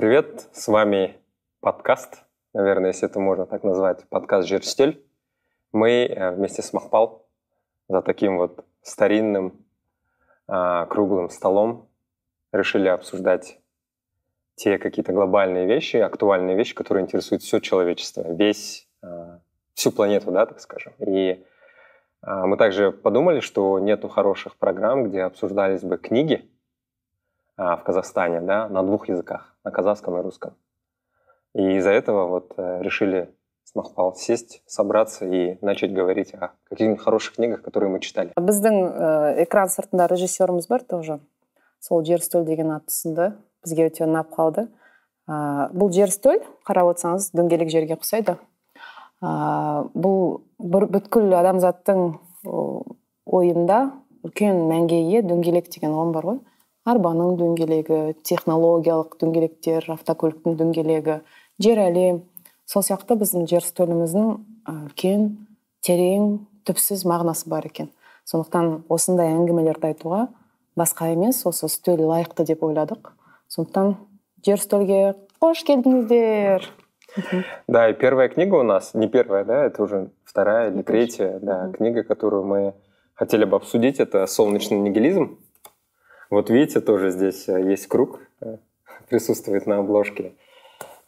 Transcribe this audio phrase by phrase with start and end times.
[0.00, 0.48] привет!
[0.52, 1.18] С вами
[1.60, 5.04] подкаст, наверное, если это можно так назвать, подкаст «Жерстель».
[5.72, 7.26] Мы э, вместе с Махпал
[7.86, 9.62] за таким вот старинным
[10.48, 11.90] а, круглым столом
[12.50, 13.60] решили обсуждать
[14.54, 19.40] те какие-то глобальные вещи, актуальные вещи, которые интересуют все человечество, весь, а,
[19.74, 20.94] всю планету, да, так скажем.
[21.06, 21.44] И
[22.22, 26.49] а, мы также подумали, что нету хороших программ, где обсуждались бы книги
[27.59, 30.55] в Казахстане, да, на двух языках, на казахском и русском.
[31.53, 33.33] И из-за этого вот э, решили
[33.65, 38.31] с Махпал сесть, собраться и начать говорить о каких-нибудь хороших книгах, которые мы читали.
[38.37, 41.19] біздің ә, экран сыртында режиссеріміз бар тоже
[41.79, 43.31] сол жер үстел деген атты ұсынды
[43.65, 44.67] бізге өте ұнап қалды
[45.27, 48.37] ә, бұл жер үстел қарап отырсаңыз дөңгелек жерге ұқсайды
[49.23, 52.19] ә, бұл бір бүткіл адамзаттың
[53.25, 53.79] ойында
[54.21, 56.39] үлкен мәнге ие дөңгелек деген ұғым бар ғой
[56.90, 61.20] Арбаның дөңгелегі технологиялық дөңгелектер автокөліктің дөңгелегі
[61.62, 62.20] жер әлем
[62.70, 64.28] сол сияқты біздің жер үстеліміздің
[64.70, 65.24] үлкен
[65.86, 66.36] терең
[66.68, 67.90] түпсіз мағынасы бар екен.
[68.28, 70.26] Сондықтан осындай әңгімелерді айтуға
[70.78, 73.14] басқа емес осы үстел лайықты деп ойладық.
[73.50, 73.96] Сондықтан
[74.46, 75.00] жер үстелге
[75.42, 76.68] қош келдіңіздер.
[77.66, 81.72] Да и первая книга у нас не первая да это уже вторая или третья да
[81.72, 82.74] книга которую мы
[83.14, 85.38] хотели бы обсудить это солнечный нигилизм
[86.30, 88.56] вот видите тоже здесь э, есть круг э,
[89.08, 90.34] присутствует на обложке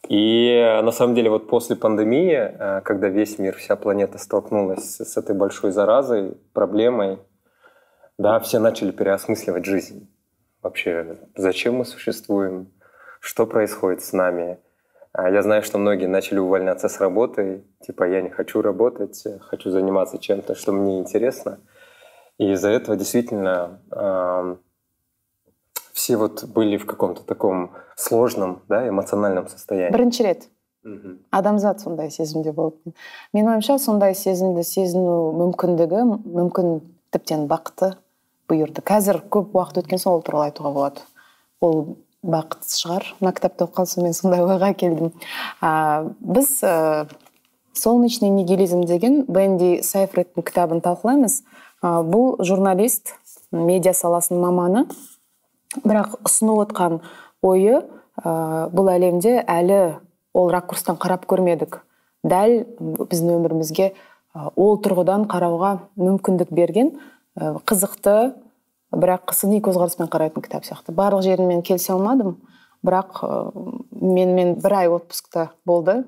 [0.09, 5.17] и э, на самом деле вот после пандемии, когда весь мир, вся планета столкнулась с
[5.17, 7.19] этой большой заразой, проблемой,
[8.17, 10.09] да, все начали переосмысливать жизнь.
[10.61, 12.71] Вообще, зачем мы существуем,
[13.21, 14.59] что происходит с нами.
[15.13, 19.69] А я знаю, что многие начали увольняться с работы, типа я не хочу работать, хочу
[19.69, 21.59] заниматься чем-то, что мне интересно.
[22.37, 23.79] И из-за этого действительно
[26.03, 29.95] все вот были в каком-то таком сложном да, эмоциональном состоянии.
[29.95, 30.49] Бірінші рет
[31.31, 32.91] адамзат сондай сезімде болды
[33.31, 36.81] менің ойымша сондай сезімді сезіну мүмкіндігі мүмкін
[37.15, 37.93] тіптен бақыты
[38.51, 38.83] бұйырды.
[38.83, 41.05] Қазір көп уақыт өткен соң ол туралы айтуға болады.
[41.63, 43.07] Ол бақыт шығар.
[43.21, 45.13] Мына кітапты оқыған соң мен сондай ойға келдім.
[45.61, 47.07] А, біз ә,
[47.71, 51.39] солнечный нигилизм деген бенди сайфредтің кітабын талқылаймыз.
[51.79, 53.15] Ә, бұл журналист
[53.55, 54.87] медиа саласының маманы.
[55.81, 56.99] Бірақ ұсынып отқан
[57.41, 59.99] ойы ә, бұл әлемде әлі
[60.33, 61.81] ол ракурстан қарап көрмедік.
[62.23, 63.91] Дәл біздің өмірімізге
[64.33, 66.93] ол тұрғыдан қарауға мүмкіндік берген
[67.35, 68.33] қызықты
[68.93, 70.93] бірақ сыни көзқараспен қарайтын кітап сияқты.
[70.93, 72.37] Барлық жерін мен келісе алмадым
[72.85, 73.51] бірақ ә,
[74.01, 76.03] мен мен бір ай отпускта болды.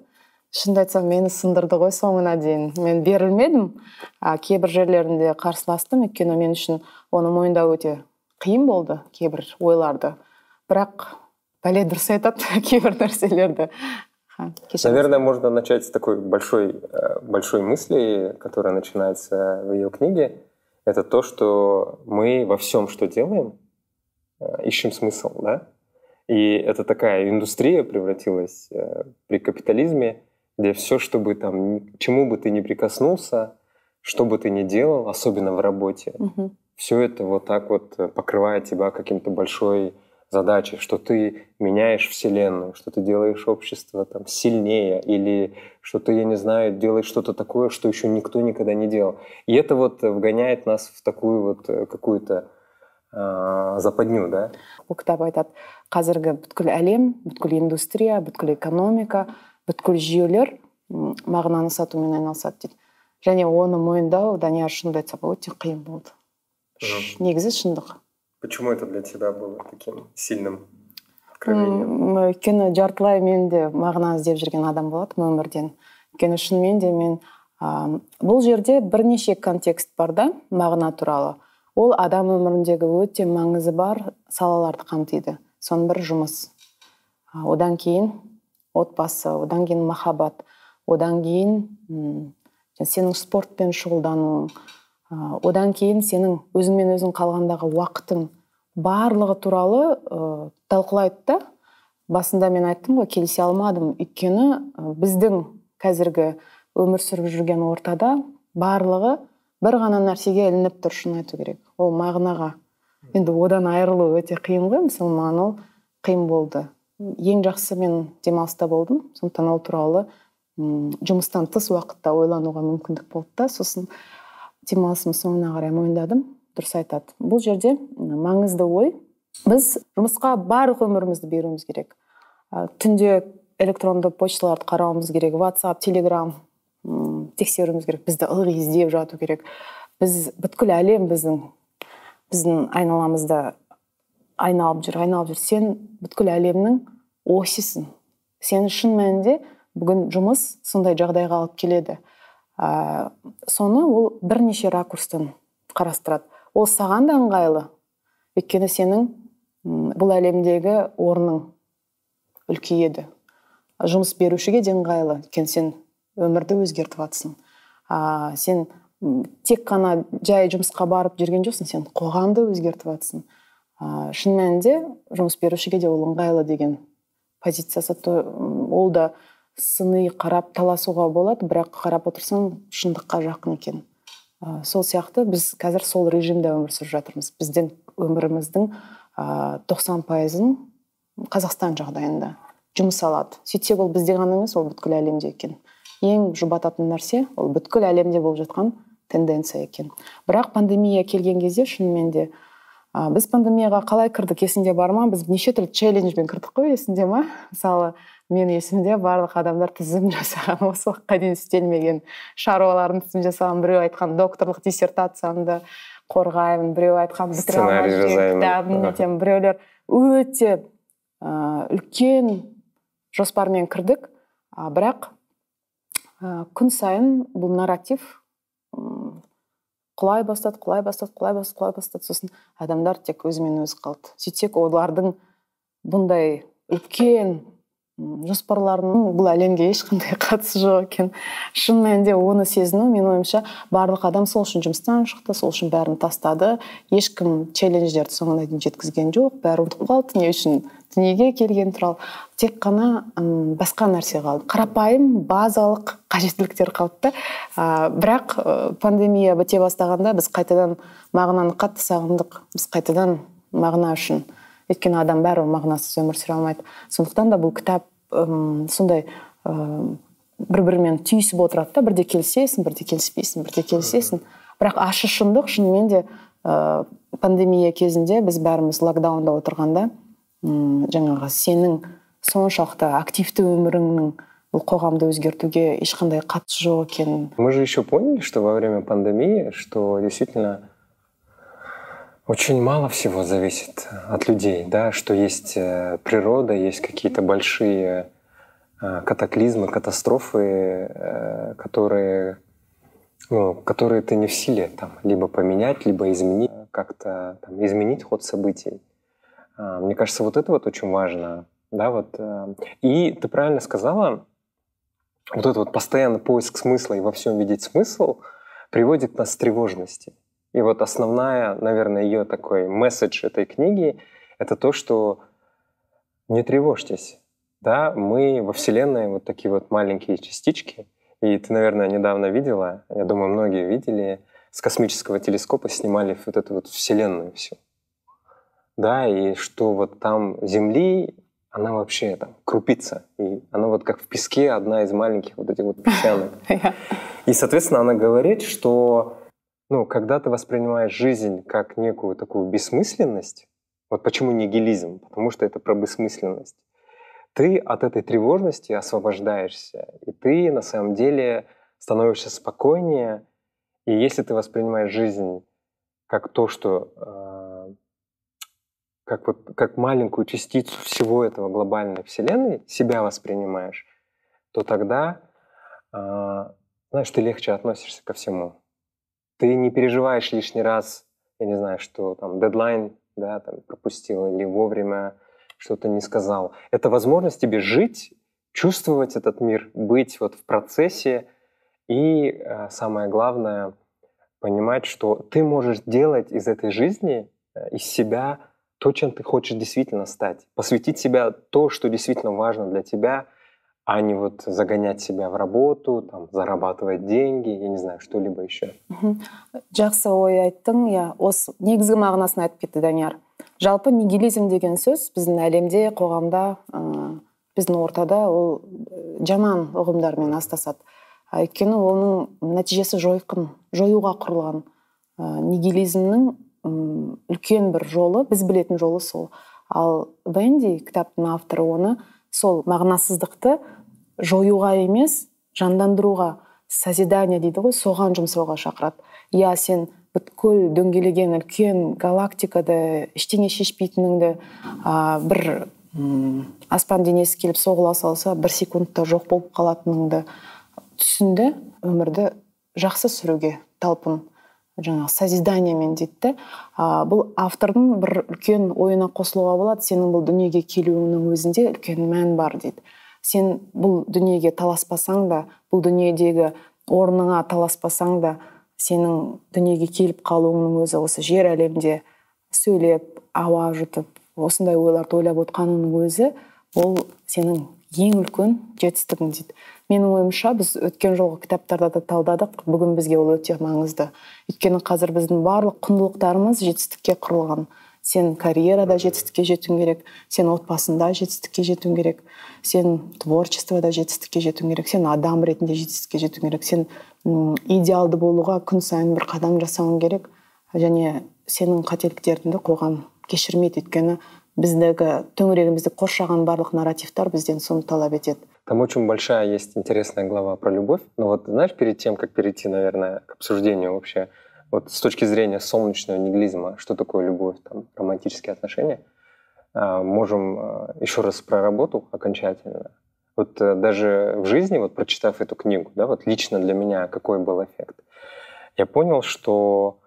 [0.56, 2.70] Шынымды айтсам мені сындырды ғой соңына дейін.
[2.80, 3.74] Мен берілмедім
[4.22, 6.06] а кейбір жерлерінде қарсыластым.
[6.08, 6.80] Өйткені мен үшін
[7.12, 7.98] оны мойындау өте
[8.41, 10.15] қиын болды кейбір ойларды
[10.71, 11.09] бірақ
[11.65, 13.71] бәле дұрыс айтады кейбір нәрселерді
[14.84, 20.47] Наверное, можно начать с такой большой, э, большой мысли, которая начинается в ее книге.
[20.87, 23.59] Это то, что мы во всем, что делаем,
[24.41, 25.69] э, ищем смысл, да?
[26.27, 30.22] И это такая индустрия превратилась э, при капитализме,
[30.56, 33.59] где все, чтобы там, к чему бы ты ни прикоснулся,
[34.00, 38.09] что бы ты ни делал, особенно в работе, угу все это вот так вот э,
[38.09, 39.94] покрывает тебя каким-то большой
[40.31, 46.25] задачей, что ты меняешь Вселенную, что ты делаешь общество там сильнее, или что ты, я
[46.25, 49.19] не знаю, делаешь что-то такое, что еще никто никогда не делал.
[49.47, 52.49] И это вот вгоняет нас в такую вот э, какую-то
[53.12, 54.50] ә, западню, да?
[54.88, 55.50] бұл кітап айтады
[55.91, 59.27] қазіргі бүткіл әлем бүткіл индустрия бүткіл экономика
[59.66, 60.55] бүткіл жүйелер
[60.91, 62.78] мағынаны сатумен айналысады дейді
[63.27, 66.15] және оны мойындау данияр шынымды айтсақ өте қиын болды
[67.19, 67.96] негізі шындық.
[68.41, 70.68] Почему это для тебя было таким сильным
[71.31, 72.18] откровением?
[72.18, 75.72] Өйткені жартылай мен де мағына іздеп жүрген адам болатынмын өмірден.
[76.13, 77.18] Өйткені шынымен де мен
[77.62, 81.36] ә, бұл жерде бірнеше контекст бар да мағына туралы.
[81.75, 85.38] Ол адам өміріндегі өте маңызы бар салаларды қамтиды.
[85.60, 86.38] Соның бірі жұмыс.
[87.33, 88.12] Одан кейін
[88.75, 90.44] отбасы одан кейін махаббат
[90.88, 92.33] одан кейін
[92.80, 94.50] сенің спортпен шұғылдануың
[95.10, 98.28] одан кейін сенің өзіңмен өзің қалғандағы уақытың
[98.75, 101.40] барлығы туралы ә, талқылайды да.
[102.07, 103.96] Басында мен айттым ғой келісе алмадым.
[103.98, 105.40] Өйткені біздің
[105.81, 106.36] қазіргі
[106.78, 108.12] өмір сүріп жүрген ортада
[108.54, 109.16] барлығы
[109.66, 111.58] бір ғана нәрсеге ілініп тұр шын айту керек.
[111.78, 112.51] Ол мағынаға.
[113.18, 115.56] Енді одан айырылу өте қиын ғой мысалы маған ол.
[116.06, 116.68] Қиын болды.
[117.00, 119.08] Ең жақсы мен демалыста болдым.
[119.18, 120.06] Сондықтан ол туралы
[120.58, 123.90] жұмыстан тыс уақытта ойлануға мүмкіндік болды да сосын.
[124.69, 126.23] Демалысым соңына қарай мойындадым.
[126.56, 127.15] Дұрыс айтады.
[127.19, 128.94] Бұл жерде маңызды ой.
[129.45, 131.95] Біз жұмысқа барлық өмірімізді беруіміз керек.
[132.79, 133.25] Түнде
[133.59, 136.33] электронды почталарды қарауымыз керек whatsapp телеграм
[137.39, 139.44] тексеруіміз керек бізді ылғи іздеп жату керек.
[140.00, 141.41] Біз бүткіл әлем біздің
[142.31, 143.41] біздің айналамызда
[144.38, 145.39] айналып жүр айналып жүр.
[145.39, 145.69] Сен
[146.03, 146.81] бүткіл әлемнің
[147.25, 147.88] осисің
[148.44, 149.39] сен шын мәнінде
[149.75, 151.97] бүгін жұмыс сондай жағдайға алып келеді.
[152.57, 153.12] Ә,
[153.48, 155.34] соны ол бірнеше ракурстан
[155.75, 156.25] қарастырады.
[156.54, 157.66] Ол саған да ыңғайлы.
[158.40, 159.07] Өйткені сенің
[160.00, 161.42] бұл әлемдегі орның
[162.52, 163.07] үлкейеді
[163.84, 165.19] жұмыс берушіге де ыңғайлы.
[165.25, 165.74] Өйткені сен
[166.16, 167.36] өмірді өзгертіп жатрсың
[167.90, 168.66] а сен
[169.46, 173.25] тек қана жай жұмысқа барып жүрген жоқсың сен қоғамды өзгертіп жатрсың
[174.16, 174.75] шын мәнінде
[175.12, 176.78] жұмыс берушіге де ол ыңғайлы деген
[177.44, 179.12] позициясы ол да
[179.60, 183.84] сыни қарап таласуға болады бірақ қарап отырсаң шындыққа жақын екен.
[184.44, 187.31] Ә, сол сияқты біз қазір сол режимде өмір сүріп жатырмыз.
[187.40, 188.72] Біздің өміріміздің
[189.69, 190.57] тоқсан пайызын
[191.31, 192.36] қазақстан жағдайында
[192.75, 193.40] жұмыс алады.
[193.48, 195.56] Сөйтсек ол бізде ғана емес ол бүткіл әлемде екен.
[196.04, 198.74] Ең жұбататын нәрсе ол бүткіл әлемде болып жатқан
[199.08, 199.94] тенденция екен.
[200.28, 202.25] Бірақ пандемия келген кезде шынымен де
[202.92, 205.08] ә, біз пандемияға қалай кірдік есіңде бар ма?
[205.08, 207.24] Біз неше түрлі челленджбен кірдік қой есіңде ма?
[207.54, 207.94] Мысалы
[208.30, 210.63] мен есімде барлық адамдар тізім жасаған.
[210.72, 212.01] Осы уақытқа дейін істелмеген
[212.42, 215.60] шаруалардың тізім жасаған біреу айтқан докторлық диссертациямды
[216.12, 219.18] қорғаймын біреу айтқан сценарий жасаймын.
[219.22, 220.66] біреулер өте
[221.22, 222.44] ә, үлкен
[223.16, 224.10] жоспармен кірдік.
[224.51, 225.12] А, бірақ
[226.22, 228.01] ә, күн сайын бұл нарратив
[229.95, 232.04] құлай бастады құлай бастады құлай бастады құлай бастады.
[232.04, 234.12] Сосын адамдар тек өзімен өзі қалды.
[234.19, 235.13] Сөйтсек олардың
[235.88, 236.44] бұндай
[236.74, 237.39] үлкен
[237.95, 241.12] жоспарларының бұл әлемге ешқандай қатысы жоқ екен.
[241.56, 245.95] Шын мәнінде оны сезіну менің ойымша барлық адам сол үшін жұмыстан шықты сол үшін бәрін
[246.01, 246.57] тастады.
[246.92, 250.65] Ешкім челлендждерді соңына дейін жеткізген жоқ бәрі ұмытып қалды не үшін
[250.95, 251.95] дүниеге келген туралы.
[252.36, 257.13] Тек қана ұм, басқа нәрсе қалды қарапайым базалық қажеттіліктер қалды да.
[257.56, 258.36] Ә, бірақ
[258.83, 260.75] пандемия біте бастағанда біз қайтадан
[261.15, 262.41] мағынаны қатты сағындық.
[262.56, 263.21] Біз қайтадан
[263.56, 264.25] мағына үшін
[264.71, 266.65] өйткені адам бәрібір мағынасыз өмір сүре алмайды.
[266.89, 269.06] Сондықтан да бұл кітап сондай
[269.45, 271.81] бір бірімен түйісіп отырады да.
[271.85, 274.21] Бірде келісесің бірде келіспейсің бірде келісесің.
[274.59, 276.03] Бірақ ащы шындық шынымен де
[276.45, 276.85] ә,
[277.19, 279.89] пандемия кезінде біз бәріміз локдаунда отырғанда
[280.45, 281.79] ұм, жаңағы сенің
[282.25, 284.13] соншалықты активті өміріңнің
[284.56, 287.29] бұл қоғамды өзгертуге ешқандай қатысы жоқ екенін.
[287.38, 290.69] Мы же еще поняли что во время пандемии что действительно
[292.27, 298.10] очень мало всего зависит от людей, да, что есть э, природа, есть какие-то большие
[298.81, 302.39] э, катаклизмы, катастрофы, э, которые,
[303.30, 308.24] ну, которые ты не в силе там либо поменять, либо изменить, как-то там, изменить ход
[308.24, 308.81] событий.
[309.56, 312.19] А, мне кажется, вот это вот очень важно, да, вот.
[312.81, 314.25] И ты правильно сказала,
[315.31, 318.18] вот этот вот постоянный поиск смысла и во всем видеть смысл
[318.72, 320.13] приводит нас к тревожности.
[320.56, 324.00] И вот основная, наверное, ее такой месседж этой книги—
[324.40, 325.19] это то, что
[326.30, 327.19] не тревожьтесь.
[327.60, 330.88] Да, мы во Вселенной вот такие вот маленькие частички.
[331.22, 336.53] И ты, наверное, недавно видела, я думаю, многие видели, с космического телескопа снимали вот эту
[336.53, 337.58] вот Вселенную всю.
[338.77, 341.15] Да, и что вот там Земли,
[341.51, 343.03] она вообще там крупица.
[343.20, 346.32] И она вот как в песке одна из маленьких вот этих вот песчанок.
[347.25, 349.18] И, соответственно, она говорит, что
[349.69, 353.48] ну, когда ты воспринимаешь жизнь как некую такую бессмысленность,
[353.89, 355.00] вот почему нигилизм?
[355.00, 356.55] Потому что это про бессмысленность.
[357.34, 361.48] Ты от этой тревожности освобождаешься, и ты на самом деле
[361.79, 363.25] становишься спокойнее.
[363.86, 365.45] И если ты воспринимаешь жизнь
[366.07, 367.74] как то, что э,
[369.03, 373.86] как вот как маленькую частицу всего этого глобальной вселенной себя воспринимаешь,
[374.51, 375.22] то тогда,
[375.93, 375.98] э,
[376.91, 378.62] знаешь, ты легче относишься ко всему
[379.38, 381.06] ты не переживаешь лишний раз,
[381.39, 385.15] я не знаю, что там дедлайн да, там, пропустил или вовремя
[385.58, 386.54] что-то не сказал.
[386.72, 388.13] Это возможность тебе жить,
[388.51, 391.27] чувствовать этот мир, быть вот в процессе
[391.88, 393.74] и э, самое главное
[394.39, 398.39] понимать, что ты можешь делать из этой жизни, э, из себя
[398.77, 403.27] то, чем ты хочешь действительно стать, посвятить себя то, что действительно важно для тебя,
[403.86, 408.74] а не вот загонять себя в работу, там, зарабатывать деньги, я не знаю, что-либо еще.
[409.77, 413.20] жақсы ой айттың иә осы негізгі мағынасын айтып кетті данияр.
[413.62, 416.58] Жалпы нигилизм деген сөз біздің әлемде қоғамда
[417.56, 418.63] біздің ортада ол
[419.22, 420.82] жаман ұғымдармен астасады.
[421.36, 424.63] Өйткені оның нәтижесі жойқын жоюға құрылған
[425.46, 426.27] нигилизмнің
[426.65, 429.30] үлкен бір жолы біз білетін жолы сол.
[429.70, 431.96] Ал венди кітаптың авторы оны
[432.36, 433.58] сол мағынасыздықты
[434.20, 435.25] жоюға емес
[435.56, 436.36] жандандыруға
[436.68, 439.00] созидание дейді ғой соған жұмсауға шақырады.
[439.36, 442.75] Иә сен бүткіл дөңгелеген үлкен галактикада
[443.15, 445.68] ештеңе шешпейтініңді ә, бір
[446.70, 450.24] аспан денесі келіп соғыла салса бір секундта жоқ болып қалатыныңды
[451.00, 451.51] түсінді
[451.88, 452.30] өмірді
[452.80, 454.24] жақсы сүруге талпын.
[454.77, 456.34] Жаңағы созиданиемен дейді
[456.77, 459.86] да бұл автордың бір үлкен ойына қосылуға болады.
[459.88, 462.84] Сенің бұл дүниеге келуіңнің өзінде үлкен мән бар дейді.
[463.22, 466.51] Сен бұл дүниеге таласпасаң да бұл дүниедегі
[466.91, 468.36] орныңа таласпасаң да
[468.82, 472.01] сенің дүниеге келіп қалуыңның өзі осы жер әлемде
[472.53, 476.32] сөйлеп ауа жұтып осындай ойларды ойлап отқаныңның өзі
[476.75, 477.00] ол
[477.32, 477.63] сенің
[477.96, 479.55] ең үлкен жетістігің дейді.
[479.92, 482.63] Менің ойымша біз өткен жолғы кітаптарда да талдадық.
[482.65, 484.10] Бүгін бізге ол өте маңызды.
[484.50, 487.68] Өйткені қазір біздің барлық құндылықтарымыз жетістікке құрылған.
[488.06, 492.20] Сен карьерада жетістікке жетуің керек сен отбасында жетістікке жетуің керек
[492.62, 496.86] сен творчествода жетістікке жетуің керек сен адам ретінде жетістікке жетуің керек сен
[497.25, 500.30] идеалды болуға күн сайын бір қадам жасауың керек.
[500.77, 503.00] Және сенің қателіктеріңді қоғам
[503.32, 503.82] кешірмейді.
[503.82, 504.20] Өйткені
[504.56, 508.38] біздегі төңірегімізді қоршаған барлық нарративтар бізден соны талап етеді.
[508.65, 511.01] Там очень большая есть интересная глава про любовь.
[511.17, 514.29] Но вот знаешь перед тем как перейти наверное к обсуждению вообще
[514.72, 519.01] вот с точки зрения солнечного нигилизма что такое любовь там романтические отношения
[519.74, 522.91] а, можем а, еще раз про работу окончательно.
[523.36, 527.39] Вот э, даже в жизни вот прочитав эту книгу да вот лично для меня какой
[527.39, 528.00] был эффект
[528.77, 530.00] я понял что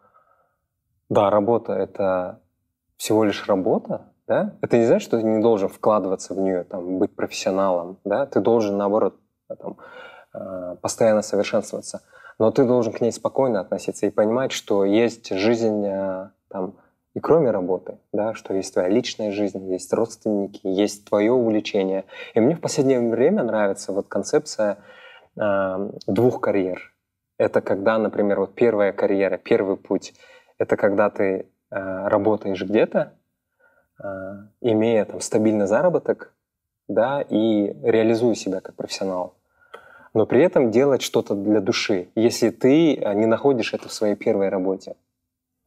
[1.09, 2.41] да работа это
[2.97, 6.99] всего лишь работа да, это не значит, что ты не должен вкладываться в нее, там,
[6.99, 9.17] быть профессионалом, да, ты должен, наоборот,
[9.59, 9.79] там,
[10.35, 12.03] а, постоянно совершенствоваться,
[12.39, 16.77] но ты должен к ней спокойно относиться и понимать, что есть жизнь а, там,
[17.15, 22.05] и кроме работы, да, что есть твоя личная жизнь, есть родственники, есть твое увлечение.
[22.35, 24.79] И мне в последнее время нравится вот концепция
[25.37, 26.95] э, двух карьер.
[27.39, 30.15] Это когда, например, вот первая карьера, первый путь,
[30.59, 33.13] это когда ты э, работаешь где-то, а,
[34.62, 36.34] имея там стабильный заработок,
[36.88, 39.36] да, и реализуя себя как профессионал.
[40.14, 44.16] Но при этом делать что-то для души, если ты а, не находишь это в своей
[44.16, 44.96] первой работе,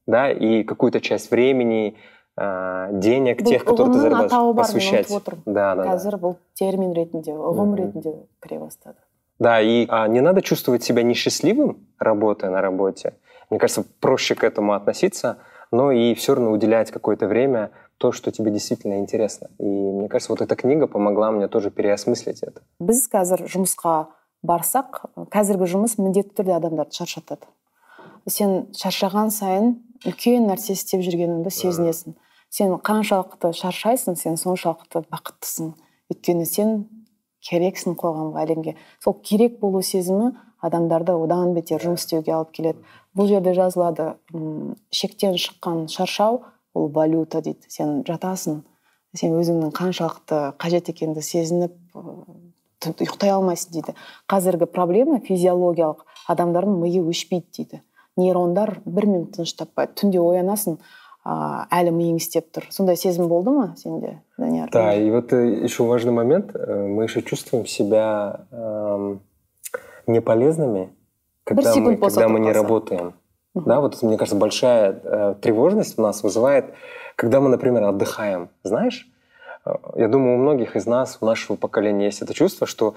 [0.06, 1.97] да, и какую-то часть времени,
[2.37, 5.09] а, денег, тех, которые ты зарабатываешь, посвящать.
[5.47, 8.12] Да, да, қазір бұл термин ретінде ұғым ретінде
[8.45, 9.00] кіре бастады
[9.38, 13.14] да и а, не надо чувствовать себя несчастливым работая на работе
[13.49, 15.38] мне кажется проще к этому относиться
[15.73, 17.71] но и все равно уделять какое-то время
[18.01, 19.50] то, что тебе действительно интересно.
[19.60, 22.65] И мне кажется, вот эта книга помогла мне тоже переосмыслить это.
[22.81, 24.10] Біз қазір жұмысқа
[24.41, 27.46] барсақ, қазіргі жұмыс міндетті түрде адамдарды шаршатады.
[28.25, 32.15] Сен шаршаған сайын үлкен нәрсе істеп жүргеніңді сезінесің.
[32.50, 35.75] Сен қаншалықты шаршайсың, сен соншалықты бақыттысың.
[36.10, 36.74] Өйткені сен
[37.46, 38.74] керексің қоғамға, әлемге.
[39.03, 42.81] Сол керек болу сезімі адамдарды одан бетер жұмыс істеуге алып келеді.
[43.17, 44.15] Бұл жерде жазылады,
[44.89, 46.41] шектен шыққан шаршау
[46.74, 47.68] ол валюта дейді.
[47.70, 48.62] Сен жатасың
[49.18, 51.75] сен өзіңнің қаншалықты қажет екеніңді сезініп
[52.82, 53.96] ұйықтай алмайсың дейді.
[54.32, 57.82] Қазіргі проблема физиологиялық адамдардың миы өшпейді дейді.
[58.18, 60.80] Нейрондар бір минут тыныш таппайды түнде оянасың
[61.24, 62.66] а, әлі миың істеп тұр.
[62.74, 64.72] Сондай сезім болды ма сенде данияр?
[64.74, 66.56] Да и вот э, еще важный момент.
[66.56, 69.18] Э, мы еще чувствуем себя э,
[70.08, 70.90] неполезными
[71.44, 73.13] когда мы, когда мы не работаем.
[73.53, 73.65] Угу.
[73.65, 76.74] Да, вот мне кажется, большая э, тревожность у нас вызывает,
[77.15, 78.50] когда мы, например, отдыхаем.
[78.63, 79.08] Знаешь,
[79.65, 82.96] э, я думаю, у многих из нас, у нашего поколения есть это чувство, что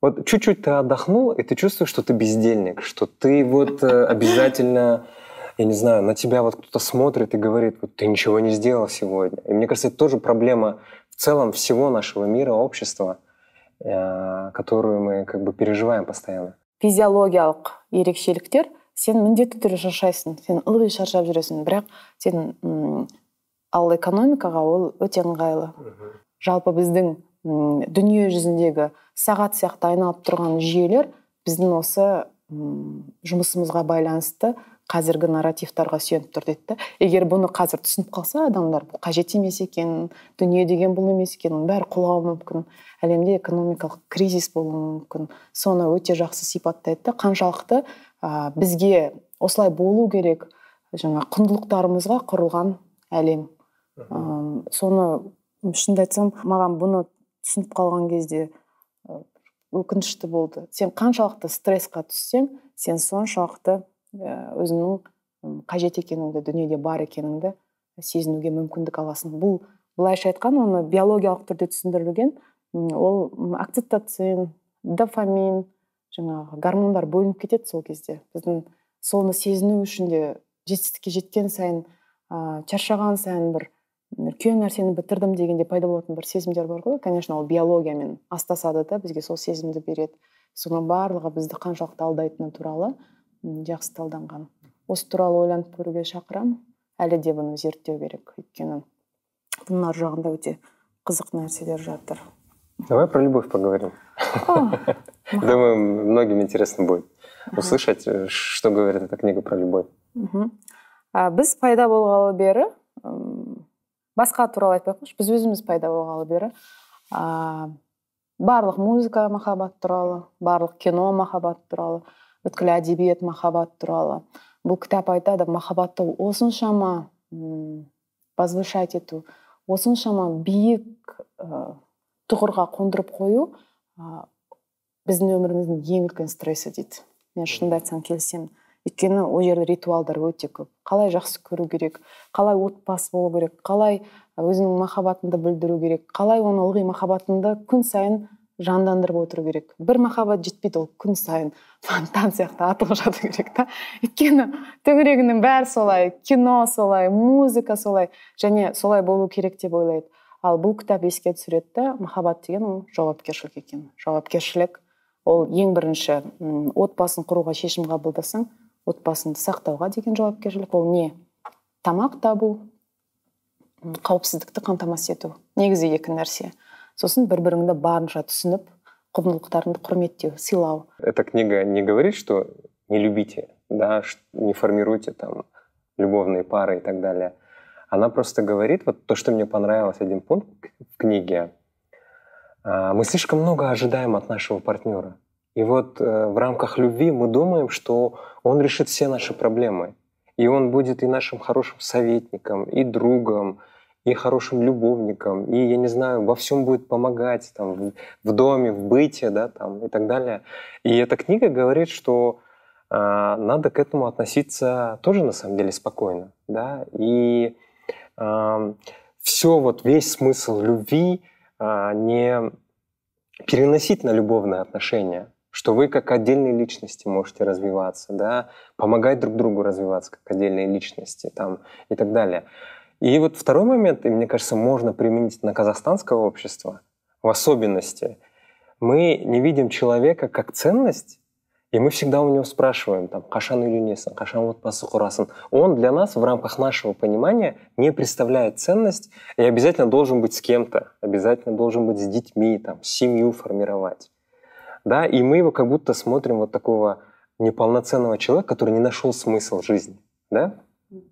[0.00, 5.06] вот чуть-чуть ты отдохнул, и ты чувствуешь, что ты бездельник, что ты вот э, обязательно,
[5.58, 8.88] я не знаю, на тебя вот кто-то смотрит и говорит, вот ты ничего не сделал
[8.88, 9.38] сегодня.
[9.46, 13.18] И мне кажется, это тоже проблема в целом всего нашего мира, общества,
[13.80, 16.54] э, которую мы как бы переживаем постоянно.
[16.84, 21.64] физиологиялық ерекшеліктер сен міндетті түрде шаршайсың сен ылғи шаршап жүресің.
[21.66, 21.88] Бірақ
[22.22, 23.06] сен м
[23.74, 25.72] ал экономикаға ол өте ыңғайлы.
[26.44, 31.10] Жалпы біздің м дүние жүзіндегі сағат сияқты айналып тұрған жүйелер
[31.46, 32.06] біздің осы
[32.52, 34.54] м жұмысымызға байланысты
[34.90, 39.62] қазіргі нарративтарға сүйеніп тұр дейді да егер бұны қазір түсініп қалса адамдар бұл қажет емес
[39.64, 42.66] екенін дүние деген бұл емес екенін бәрі құлауы мүмкін.
[43.00, 45.30] Әлемде экономикалық кризис болуы мүмкін.
[45.56, 47.16] Соны өте жақсы сипаттайды да.
[47.16, 47.80] Қаншалықты
[48.24, 50.46] ә, бізге осылай болу керек
[50.96, 52.76] жаңа құндылықтарымызға құрылған
[53.12, 53.48] әлем.
[54.00, 54.20] Ә,
[54.72, 55.08] соны
[55.64, 57.04] шынымды айтсам маған бұны
[57.44, 58.48] түсініп қалған кезде
[59.74, 60.66] өкінішті болды.
[60.72, 63.80] Сен қаншалықты стрессқа түссең сен соншалықты
[64.14, 67.54] өзіңнің қажет екеніңді дүниеде бар екеніңді
[68.00, 69.34] сезінуге мүмкіндік аласың.
[69.40, 69.60] Бұл
[69.98, 72.32] былайша айтқан оны биологиялық түрде түсіндірілген
[72.74, 74.52] ол окситоцин
[74.82, 75.64] дофамин
[76.16, 78.20] жаңағы гормондар бөлініп кетеді сол кезде.
[78.36, 78.64] Біздің
[79.04, 80.20] соны сезіну үшін де
[80.68, 81.82] жетістікке жеткен сайын
[82.30, 83.68] ә, шаршаған сайын бір
[84.18, 87.00] үлкен нәрсені бітірдім дегенде пайда болатын бір сезімдер бар ғой.
[87.02, 90.14] Конечно ол биологиямен астасады да бізге сол сезімді береді.
[90.54, 92.94] Соның барлығы бізді қаншалықты алдайтыны туралы
[93.44, 94.46] жақсы талданған.
[94.88, 96.60] Осы туралы ойланып көруге шақырамын.
[97.02, 98.36] Әлі де бұны зерттеу керек.
[98.38, 98.84] Өйткені
[99.66, 100.56] бұның ар жағында өте
[101.08, 102.22] қызық нәрселер жатыр.
[102.88, 103.92] Давай про любовь поговорим.
[105.32, 107.06] Думаю многим интересно будет
[107.56, 109.86] услышать что говорит эта книга про любовь.
[111.14, 112.64] Біз пайда болғалы бері
[114.18, 116.48] басқа туралы айтпай ақ біз өзіміз пайда болғалы бері
[117.14, 117.70] ә,
[118.38, 122.02] барлық музыка махаббат туралы барлық кино махаббат туралы
[122.46, 124.22] бүткіл әдебиет махаббат туралы
[124.66, 127.10] бұл кітап айтады махаббатты осыншама
[128.36, 129.24] возвышать ету
[129.68, 131.74] осыншама биік ә,
[132.30, 133.52] тұғырға қондырып қою
[133.98, 134.26] ә,
[135.08, 137.02] біздің өміріміздің ең үлкен стрессі дейді.
[137.36, 138.48] Мен шынымды айтсам келісемін.
[138.84, 140.68] Өйткені ол жерде ритуалдар өте көп.
[140.84, 142.00] Қалай жақсы көру керек
[142.36, 144.02] қалай отбасы болу керек қалай
[144.36, 148.18] өзіңнің махаббатыңды білдіру керек қалай оны ылғи махаббатыңды күн сайын
[148.60, 149.72] жандандырып отыру керек.
[149.78, 151.50] Бір махаббат жетпейді ол күн сайын.
[151.82, 153.66] Фонтан сияқты атылып жату керек та.
[154.04, 154.50] Өйткені
[154.86, 156.12] төңірегінің бәрі солай.
[156.22, 158.10] Кино солай музыка солай.
[158.40, 160.06] Және солай болу керек деп ойлайды.
[160.44, 163.90] Ал бұл кітап еске түсіреді да махаббат деген ол жауапкершілік екен.
[163.96, 164.83] Жауапкершілік.
[165.25, 166.21] ол ең бірінші
[166.75, 168.47] отбасын құруға шешім қабылдасаң
[168.89, 171.11] отбасыңды сақтауға деген жауапкершілік ол не
[171.85, 172.51] тамақ табу
[173.79, 176.51] қауіпсіздікті қамтамасыз ету негізі екі нәрсе
[176.99, 178.65] сосын бір біріңді барынша түсініп
[179.15, 182.47] құндылықтарыңды құрметтеу сыйлау эта книга не говорит что
[182.89, 184.01] не любите да
[184.33, 185.45] не формируйте там
[185.97, 187.33] любовные пары и так далее
[187.89, 191.51] она просто говорит вот то что мне понравилось один пункт в книге а,
[192.64, 195.16] мы слишком много ожидаем от нашего партнера
[195.54, 199.94] и вот э, в рамках любви мы думаем, что он решит все наши проблемы.
[200.36, 203.60] И он будет и нашим хорошим советником, и другом,
[204.04, 207.92] и хорошим любовником, и, я не знаю, во всем будет помогать, там,
[208.24, 210.42] в, доме, в быте, да, там, и так далее.
[210.82, 212.40] И эта книга говорит, что
[212.90, 217.56] э, надо к этому относиться тоже, на самом деле, спокойно, да, и
[218.18, 218.74] э,
[219.20, 221.22] все, вот весь смысл любви
[221.60, 222.52] не
[223.46, 229.62] переносить на любовные отношения, что вы как отдельные личности можете развиваться, да, помогать друг другу
[229.62, 232.44] развиваться как отдельные личности там, и так далее.
[233.00, 236.80] И вот второй момент, и мне кажется, можно применить на казахстанское общество,
[237.22, 238.18] в особенности.
[238.80, 241.20] Мы не видим человека как ценность,
[241.73, 245.27] и мы всегда у него спрашиваем, там, Кашан или Несан, Кашан вот пасухурасан.
[245.51, 250.41] Он для нас в рамках нашего понимания не представляет ценность и обязательно должен быть с
[250.41, 254.09] кем-то, обязательно должен быть с детьми, там, семью формировать
[254.85, 256.99] да, и мы его как будто смотрим вот такого
[257.37, 259.97] неполноценного человека, который не нашел смысл жизни,
[260.31, 260.55] да?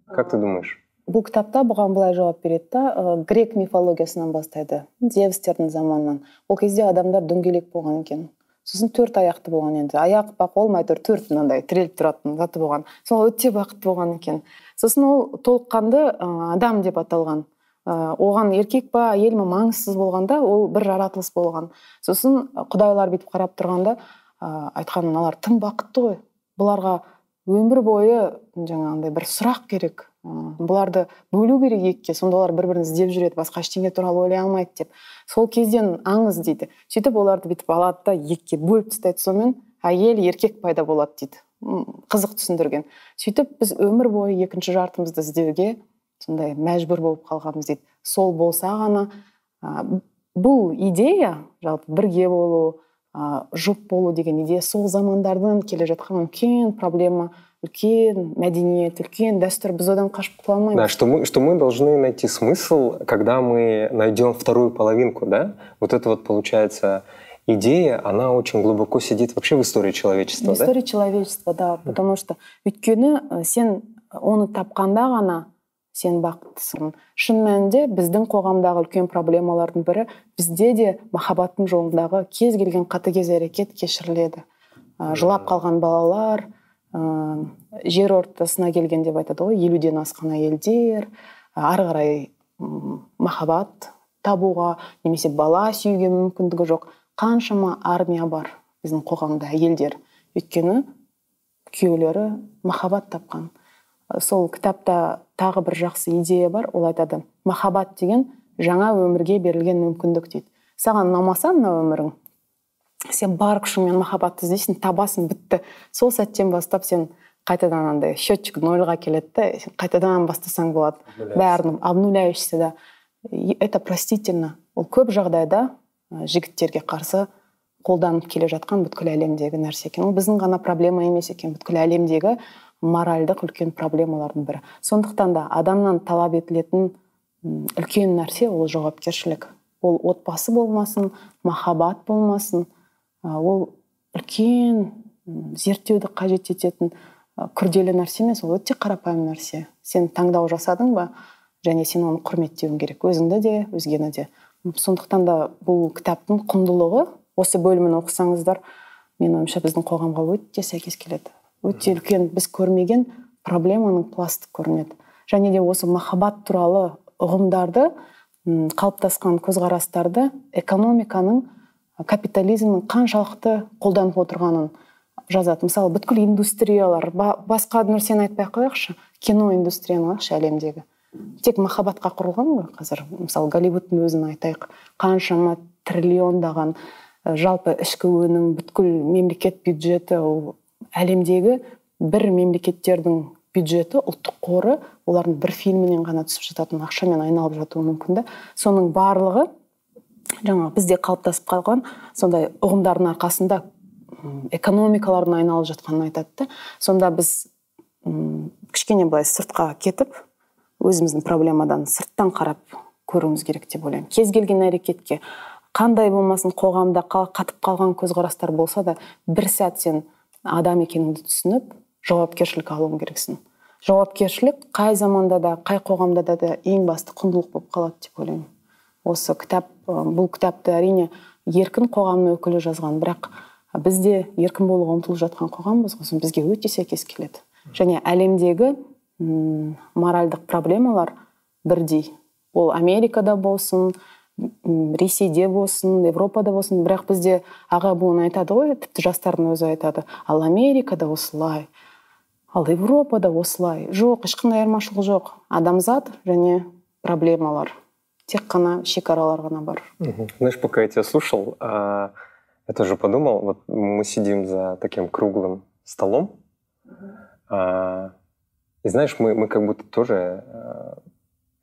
[0.07, 0.83] Как ты думаешь?
[1.07, 6.17] бұл кітапта бұған былай жауап береді да ә, грек мифологиясынан бастайды зевстердің заманынан
[6.51, 8.25] ол кезде адамдар дөңгелек болған екен
[8.64, 9.96] сосын төрт аяқты болған енді.
[9.98, 12.84] Аяқ па қол ма әйтеуір төрт мынандай тіреліп тұратын заты болған.
[13.08, 14.42] Сол өте бақытты болған екен.
[14.80, 16.04] Сосын ол толыққанды
[16.52, 17.44] адам деп аталған.
[17.86, 21.72] Оған еркек па әйел ма маңызсыз болғанда ол бір жаратылыс болған.
[22.06, 26.16] Сосын құдайлар бүйтіп қарап тұрғанда ә, айтқан мыналар тым бақытты ғой.
[26.60, 27.00] Бұларға
[27.50, 28.20] өмір бойы
[28.54, 33.62] жаңағындай бір сұрақ керек бұларды бөлу керек екіге сонда олар бір бірін іздеп жүреді басқа
[33.64, 34.90] ештеңе туралы ойлай алмайды деп.
[35.26, 36.68] Сол кезден аңыз дейді.
[36.92, 41.42] Сөйтіп оларды бүйтіп алады да екіге бөліп тастайды сонымен әйел еркек пайда болады дейді.
[42.12, 42.86] Қызық түсіндірген.
[43.18, 45.68] Сөйтіп біз өмір бойы екінші жартымызды іздеуге
[46.22, 47.82] сондай мәжбүр болып қалғанбыз дейді.
[48.02, 49.08] Сол болса ғана
[49.62, 50.00] ә,
[50.38, 52.80] бұл идея жалпы бірге болу
[53.14, 57.32] ә, жұп болу деген идея сол замандардан келе жатқан үлкен проблема.
[57.62, 60.80] Үлкен мәдениет үлкен дәстүр біз одан қашып құтыла алмаймыз.
[60.82, 65.54] Да что мы что мы должны найти смысл когда мы найдем вторую половинку да?
[65.80, 67.04] Вот это вот получается
[67.46, 70.86] идея она очень глубоко сидит вообще в истории человечества в истории да?
[70.86, 75.38] человечества да потому что өйткені сен оны тапқанда ғана
[75.92, 76.94] сен бақыттысың.
[77.20, 80.06] Шын мәнінде біздің қоғамдағы үлкен проблемалардың бірі
[80.40, 84.44] бізде де махаббаттың жолындағы кез келген қатыгез әрекет кешіріледі.
[84.98, 86.46] Ә, жылап қалған балалар
[86.92, 91.08] жер ортасына келген деп айтады ғой елуден асқан әйелдер
[91.56, 92.14] ары қарай
[93.18, 96.86] махаббат табуға немесе бала сүюге мүмкіндігі жоқ.
[97.18, 98.50] Қаншама армия бар
[98.84, 99.98] біздің қоғамда әйелдер.
[100.38, 100.82] Өйткені
[101.74, 102.28] күйеулері
[102.62, 103.50] махаббат тапқан.
[104.20, 108.28] Сол кітапта тағы бір жақсы идея бар ол айтады махаббат деген
[108.58, 110.48] жаңа өмірге берілген мүмкіндік дейді.
[110.78, 112.12] Саған ұнамаса мына өмірің
[113.10, 115.62] сен бар күшіңмен махаббатты іздейсің табасың бітті.
[115.92, 117.08] Сол сәттен бастап сен
[117.48, 121.02] қайтадан андай счетчик нольға келеді да сен қайтадан бастасаң болады.
[121.18, 122.72] Бәрін обнуляешься да.
[123.60, 124.56] Это простительно.
[124.74, 125.70] Ол көп жағдайда
[126.10, 127.26] жігіттерге қарсы
[127.86, 130.06] қолданып келе жатқан бүткіл әлемдегі нәрсе екен.
[130.06, 131.54] Ол біздің ғана проблема емес екен.
[131.56, 132.36] Бүткіл әлемдегі
[132.82, 134.62] моральдық үлкен проблемалардың бірі.
[134.82, 136.92] Сондықтан да адамнан талап етілетін
[137.42, 139.48] үлкен нәрсе ол жауапкершілік.
[139.82, 141.10] Ол отбасы болмасын
[141.42, 142.66] махаббат болмасын
[143.22, 143.68] ол
[144.16, 144.90] үлкен
[145.56, 146.92] зерттеуді қажет ететін
[147.56, 149.66] күрделі нәрсе емес ол өте қарапайым нәрсе.
[149.82, 151.08] Сен таңдау жасадың ба
[151.66, 153.04] және сен оны құрметтеуің керек.
[153.04, 154.28] Өзіңді де өзгені де.
[154.62, 157.06] Сондықтан да бұл кітаптың құндылығы
[157.38, 158.60] осы бөлімін оқысаңыздар
[159.22, 161.30] менің ойымша біздің қоғамға өте сәйкес келеді.
[161.62, 163.06] Өте үлкен біз көрмеген
[163.46, 164.98] проблеманың пласты көрінеді.
[165.30, 167.88] Және де осы махаббат туралы ұғымдарды
[168.46, 171.44] қалыптасқан көзқарастарды экономиканың
[171.98, 174.70] капитализмнің қаншалықты қолданып отырғанын
[175.32, 175.66] жазады.
[175.68, 180.84] Мысалы бүткіл индустриялар ба, басқа нәрсені айтпай ақ қояйықшы кино индустрияны алайықшы әлемдегі.
[181.44, 183.04] Тек махаббатқа құрылған ғой қазір.
[183.10, 184.70] Мысалы голливудтың өзін айтайық.
[184.96, 186.74] Қаншама триллиондаған
[187.24, 190.56] жалпы ішкі өнім бүткіл мемлекет бюджеті ол
[190.96, 191.60] әлемдегі
[192.00, 193.22] бір мемлекеттердің
[193.54, 198.24] бюджеті ұлттық қоры олардың бір фильмінен ғана түсіп жататын ақшамен айналып жатуы мүмкін да
[198.58, 199.46] соның барлығы
[200.40, 201.84] жаңа бізде қалыптасып қалған
[202.16, 203.62] сондай ұғымдардың арқасында
[204.54, 206.48] экономикалардың айналып жатқанын айтады да.
[206.78, 207.48] Сонда біз
[208.72, 210.14] кішкене былай сыртқа кетіп
[210.82, 212.60] өзіміздің проблемадан сырттан қарап
[213.10, 214.08] көруіміз керек деп ойлаймын.
[214.10, 215.20] Кез келген әрекетке
[215.76, 220.02] қандай болмасын қоғамда қатып қалған көзқарастар болса да бір сәт сен
[220.42, 221.74] адам екеніңді түсініп
[222.08, 223.38] жауапкершілік алуың керексің.
[223.86, 228.46] Жауапкершілік қай заманда да қай қоғамда да, да ең басты құндылық болып қалады деп ойлаймын.
[229.04, 231.08] Осы кітап бұл кітапты әрине
[231.46, 233.00] еркін қоғамның өкілі жазған.
[233.02, 233.30] Бірақ
[233.82, 236.22] біз де еркін болуға ұмтылып жатқан қоғамбыз ғой.
[236.22, 237.42] Бізге өте сәйкес келеді.
[237.74, 238.74] Және әлемдегі
[239.98, 241.14] моральдық проблемалар
[241.64, 242.12] бірдей.
[242.54, 243.92] Ол америкада болсын
[244.38, 246.84] ресейде болсын европада болсын.
[246.86, 250.06] Бірақ бізде аға буын айтады ғой тіпті жастардың өзі айтады.
[250.26, 251.66] Ал америкада осылай
[252.52, 253.88] ал европада осылай.
[253.90, 255.32] Жоқ ешқандай айырмашылық жоқ.
[255.48, 256.62] Адамзат және
[257.02, 257.72] проблемалар.
[258.26, 259.82] Тек қана шекаралар ғана бар.
[260.38, 262.12] Знаешь пока я тебя слушал а,
[262.68, 266.40] я тоже подумал вот мы сидим за таким круглым столом
[267.48, 268.12] а,
[268.82, 270.98] и знаешь мы мы как будто тоже а,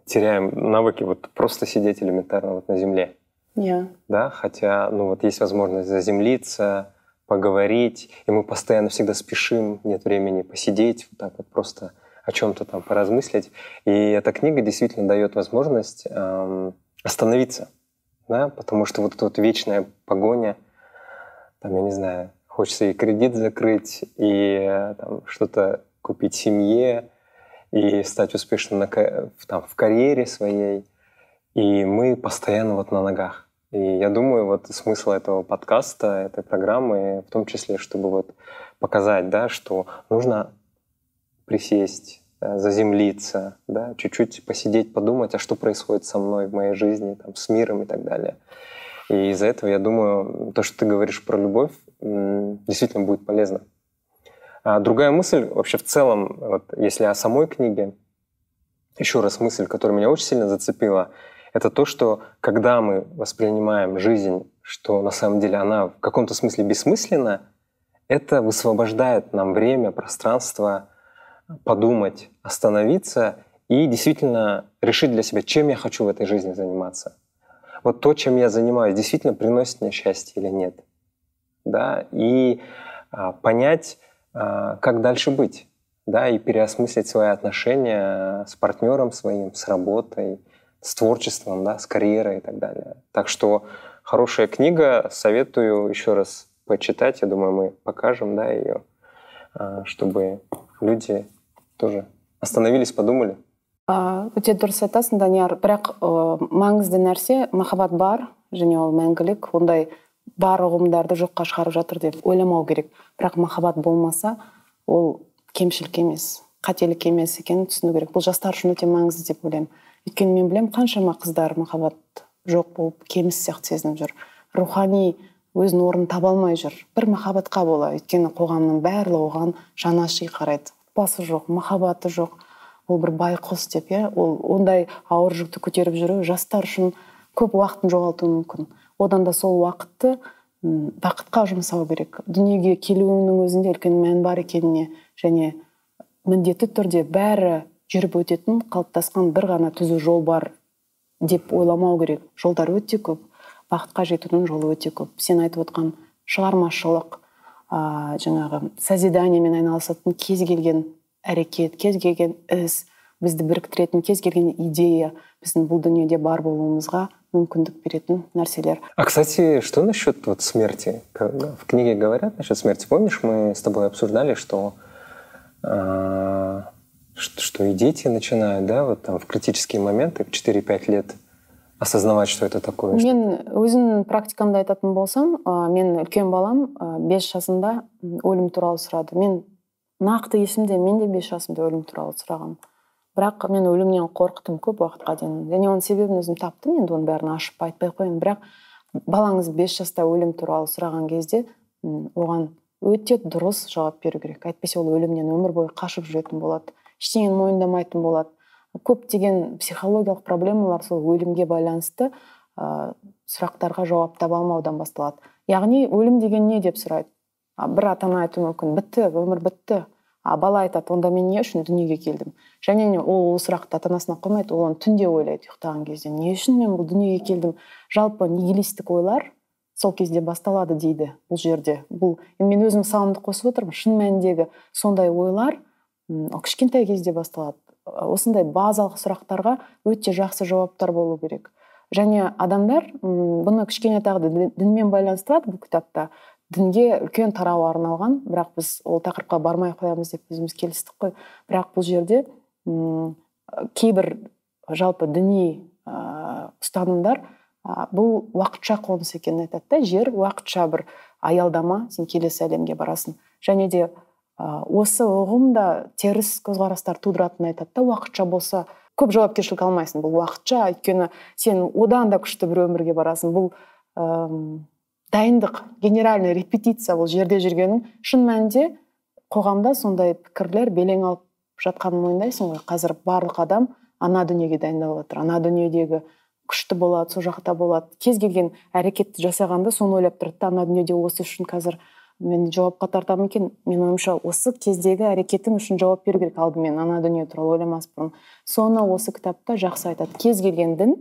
[0.05, 3.15] теряем навыки вот просто сидеть элементарно вот на земле.
[3.55, 3.87] Yeah.
[4.07, 6.93] да хотя ну вот есть возможность заземлиться
[7.25, 11.93] поговорить и мы постоянно всегда спешим нет времени посидеть вот так вот просто
[12.29, 13.51] о чем-то там поразмыслить.
[13.85, 17.69] И эта книга действительно дает возможность эм, остановиться,
[18.27, 20.55] да, потому что вот эта вот вечная погоня,
[21.59, 27.09] там, я не знаю, хочется и кредит закрыть, и там, что-то купить семье,
[27.71, 28.87] и стать успешным на,
[29.47, 30.85] там, в карьере своей.
[31.55, 33.49] И мы постоянно вот на ногах.
[33.71, 38.35] И я думаю, вот смысл этого подкаста, этой программы, в том числе, чтобы вот
[38.79, 40.51] показать, да, что нужно
[41.49, 47.15] присесть, э, заземлиться, да, чуть-чуть посидеть, подумать, а что происходит со мной в моей жизни,
[47.15, 48.37] там, с миром и так далее.
[49.09, 53.61] И из-за этого, я думаю, то, что ты говоришь про любовь, действительно будет полезно.
[54.63, 57.95] А другая мысль, вообще в целом, вот, если о самой книге,
[58.99, 61.09] еще раз мысль, которая меня очень сильно зацепила,
[61.53, 66.63] это то, что когда мы воспринимаем жизнь, что на самом деле она в каком-то смысле
[66.65, 67.41] бессмысленна,
[68.07, 70.89] это высвобождает нам время, пространство,
[71.63, 77.17] подумать, остановиться и действительно решить для себя, чем я хочу в этой жизни заниматься.
[77.83, 80.79] Вот то, чем я занимаюсь, действительно приносит мне счастье или нет.
[81.65, 82.05] Да?
[82.11, 82.61] И
[83.11, 83.99] а, понять,
[84.33, 85.67] а, как дальше быть.
[86.05, 86.27] Да?
[86.27, 90.41] И переосмыслить свои отношения с партнером своим, с работой,
[90.81, 91.79] с творчеством, да?
[91.79, 92.97] с карьерой и так далее.
[93.11, 93.65] Так что
[94.03, 97.21] хорошая книга, советую еще раз почитать.
[97.21, 98.83] Я думаю, мы покажем да, ее,
[99.53, 100.41] а, чтобы
[100.81, 101.27] люди
[101.79, 102.05] тоже
[102.39, 103.37] остановились подумали.
[103.89, 109.87] Өте дұрыс айтасың данияр бірақ маңызды нәрсе махаббат бар және ол мәңгілік ондай
[110.37, 112.91] бар ұғымдарды жоққа шығарып жатыр деп ойламау керек.
[113.17, 114.35] Бірақ махаббат болмаса
[114.85, 115.23] ол
[115.57, 118.13] кемшілік емес қателік емес екенін түсіну керек.
[118.13, 119.71] Бұл жастар үшін өте маңызды деп ойлаймын.
[120.05, 124.13] Өйткені мен білемін қаншама қыздар махаббат жоқ болып кеміс сияқты сезініп жүр.
[124.53, 125.15] Рухани
[125.55, 126.75] өзінің орнын таба алмай жүр.
[126.95, 127.93] Бір махаббатқа бола.
[127.97, 130.75] Өйткені қоғамның барлығы оған жанаши қарайды.
[130.99, 132.35] Отбасы жоқ махаббаты жоқ.
[132.87, 134.11] Ол бір байқұс деп иә.
[134.15, 136.93] Ол ондай ауыр жүкті көтеріп жүру жастар үшін
[137.37, 138.67] көп уақытын жоғалтуы мүмкін.
[138.99, 140.17] Одан да сол уақытты
[140.63, 142.19] бақытқа жұмсау керек.
[142.27, 144.89] Дүниеге келуінің өзінде үлкен мән бар екеніне
[145.21, 145.53] және
[146.25, 150.51] міндетті түрде бәрі жүріп өтетін қалыптасқан бір ғана түзу жол бар
[151.21, 152.25] деп ойламау керек.
[152.35, 153.23] Жолдар өте көп
[153.71, 155.13] бақытқа жетудің жолы өте көп.
[155.17, 155.93] Сен айтып отқан
[156.27, 157.21] шығармашылық
[157.70, 160.84] ә, жаңағы созиданиемен айналысатын кез келген
[161.24, 162.84] әрекет кез келген іс
[163.24, 165.12] бізді біріктіретін кез келген идея
[165.44, 171.66] біздің бұл дүниеде бар болуымызға мүмкіндік беретін нәрселер а кстати что насчет вот смерти в
[171.66, 174.74] книге говорят насчет смерти помнишь мы с тобой обсуждали что
[175.62, 176.62] э,
[177.14, 181.14] что и дети начинают да вот там в критические моменты в 4-5 лет
[181.79, 187.85] осознавать что это такое мен өзімнің практикамда айтатын болсам мен үлкен балам ә, бес жасында
[188.01, 189.15] өлім туралы сұрады.
[189.17, 189.43] Мен
[189.99, 192.59] нақты есімде мен де бес жасымда өлім туралы сұрағанмын
[193.19, 195.37] бірақ мен өлімнен қорықтым көп уақытқа дейін.
[195.51, 198.19] Және оның себебін өзім таптым енді оның бәрін ашып айтпай ақ қояйын.
[198.21, 198.45] Бірақ
[199.09, 201.43] балаңыз бес жаста өлім туралы сұраған кезде
[201.83, 204.45] оған өте дұрыс жауап беру керек.
[204.45, 206.71] Әйтпесе ол өлімнен өмір бойы қашып жүретін болады.
[207.01, 208.31] Ештеңені мойындамайтын болады.
[208.77, 212.93] Көптеген психологиялық проблемалар сол өлімге байланысты ә,
[213.29, 215.17] сұрақтарға жауап таба алмаудан басталады.
[215.49, 217.09] Яғни өлім деген не деп сұрайды?
[217.57, 218.75] А, бір ата ана айтуы мүмкін.
[218.77, 219.85] Бітті өмір бітті.
[220.23, 222.33] А бала айтады онда мен не үшін дүниеге келдім?
[222.65, 226.11] Және ол ол сұрақты ата анасына қоймайды ол оны түнде ойлайды ұйықтаған кезде.
[226.11, 227.55] Не үшін мен бұл дүниеге келдім?
[227.95, 229.31] Жалпы нигилистік ойлар
[229.79, 231.79] сол кезде басталады дейді бұл жерде.
[231.89, 233.73] Бұл мен өзім мысалымды қосып отырмын.
[233.73, 235.61] Шын мәніндегі сондай ойлар
[236.09, 237.57] ол кішкентай кезде басталады.
[238.05, 241.51] Осындай базалық сұрақтарға өте жақсы жауаптар болу керек.
[241.95, 246.09] Және адамдар бұны кішкене тағы дінмен байланыстырады бұл кітапта.
[246.53, 251.13] Дінге үлкен тарау арналған бірақ біз ол тақырыпқа бармай қоямыз деп өзіміз келістік қой.
[251.49, 252.23] Бірақ бұл жерде
[252.65, 253.15] м
[253.77, 254.15] кейбір
[254.69, 257.21] жалпы діни ә, ұстанымдар
[257.93, 259.81] бұл уақытша қоныс екенін айтады да.
[259.81, 260.85] Жер уақытша бір
[261.21, 263.17] аялдама сен келесі әлемге барасың.
[263.45, 263.89] Және де
[264.39, 265.65] осы ұғым да
[265.99, 268.65] теріс көзқарастар тудыратынын айтады да уақытша болса
[268.99, 270.65] көп жауапкершілік алмайсың бұл уақытша.
[270.73, 273.33] Өйткені сен одан да күшті бір өмірге барасың.
[273.35, 273.49] Бұл
[273.99, 274.05] ә,
[275.11, 277.83] дайындық генеральный репетиция бұл жерде жүргенің.
[278.03, 278.69] Шын мәнінде
[279.33, 281.25] қоғамда сондай пікірлер белең алып
[281.63, 282.63] жатқанын мойындайсың ғой.
[282.67, 286.03] Қазір барлық адам ана дүниеге дайындалып жатыр ана дүниедегі
[286.49, 287.91] күшті болады сол жақта болады.
[287.99, 291.77] Кез келген әрекетті жасағанда соны ойлап тұрады да ана дүниеде осы үшін қазір
[292.19, 293.49] мен жауапқа тартамын екен.
[293.67, 296.37] Менің ойымша осы кездегі әрекетің үшін жауап беру керек.
[296.37, 298.11] Алдымен ана дүние туралы ойламас бұрын
[298.45, 300.17] соны осы кітапта жақсы айтады.
[300.19, 300.95] Кез келген дін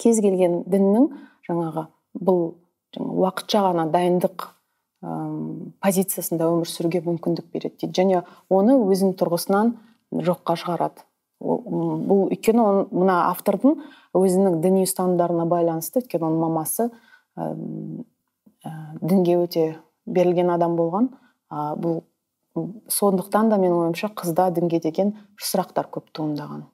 [0.00, 1.10] кез келген діннің
[1.48, 2.42] жаңағы бұл
[2.96, 4.48] жаңа уақытша ғана дайындық
[5.04, 5.16] ә,
[5.84, 7.92] позициясында өмір сүруге мүмкіндік береді дейді.
[8.00, 9.74] Және оны өзінің тұрғысынан
[10.12, 11.04] жоққа шығарады.
[11.40, 13.82] Бұл өйткені мына автордың
[14.16, 16.88] өзінің діни ұстанымдарына байланысты өйткені оның мамасы
[17.36, 17.52] ә,
[19.02, 19.66] дінге өте
[20.06, 21.10] берілген адам болған.
[21.50, 22.02] А, бұл
[22.88, 26.64] сондықтан да менің ойымша қызда дінге деген сұрақтар көп туындаған.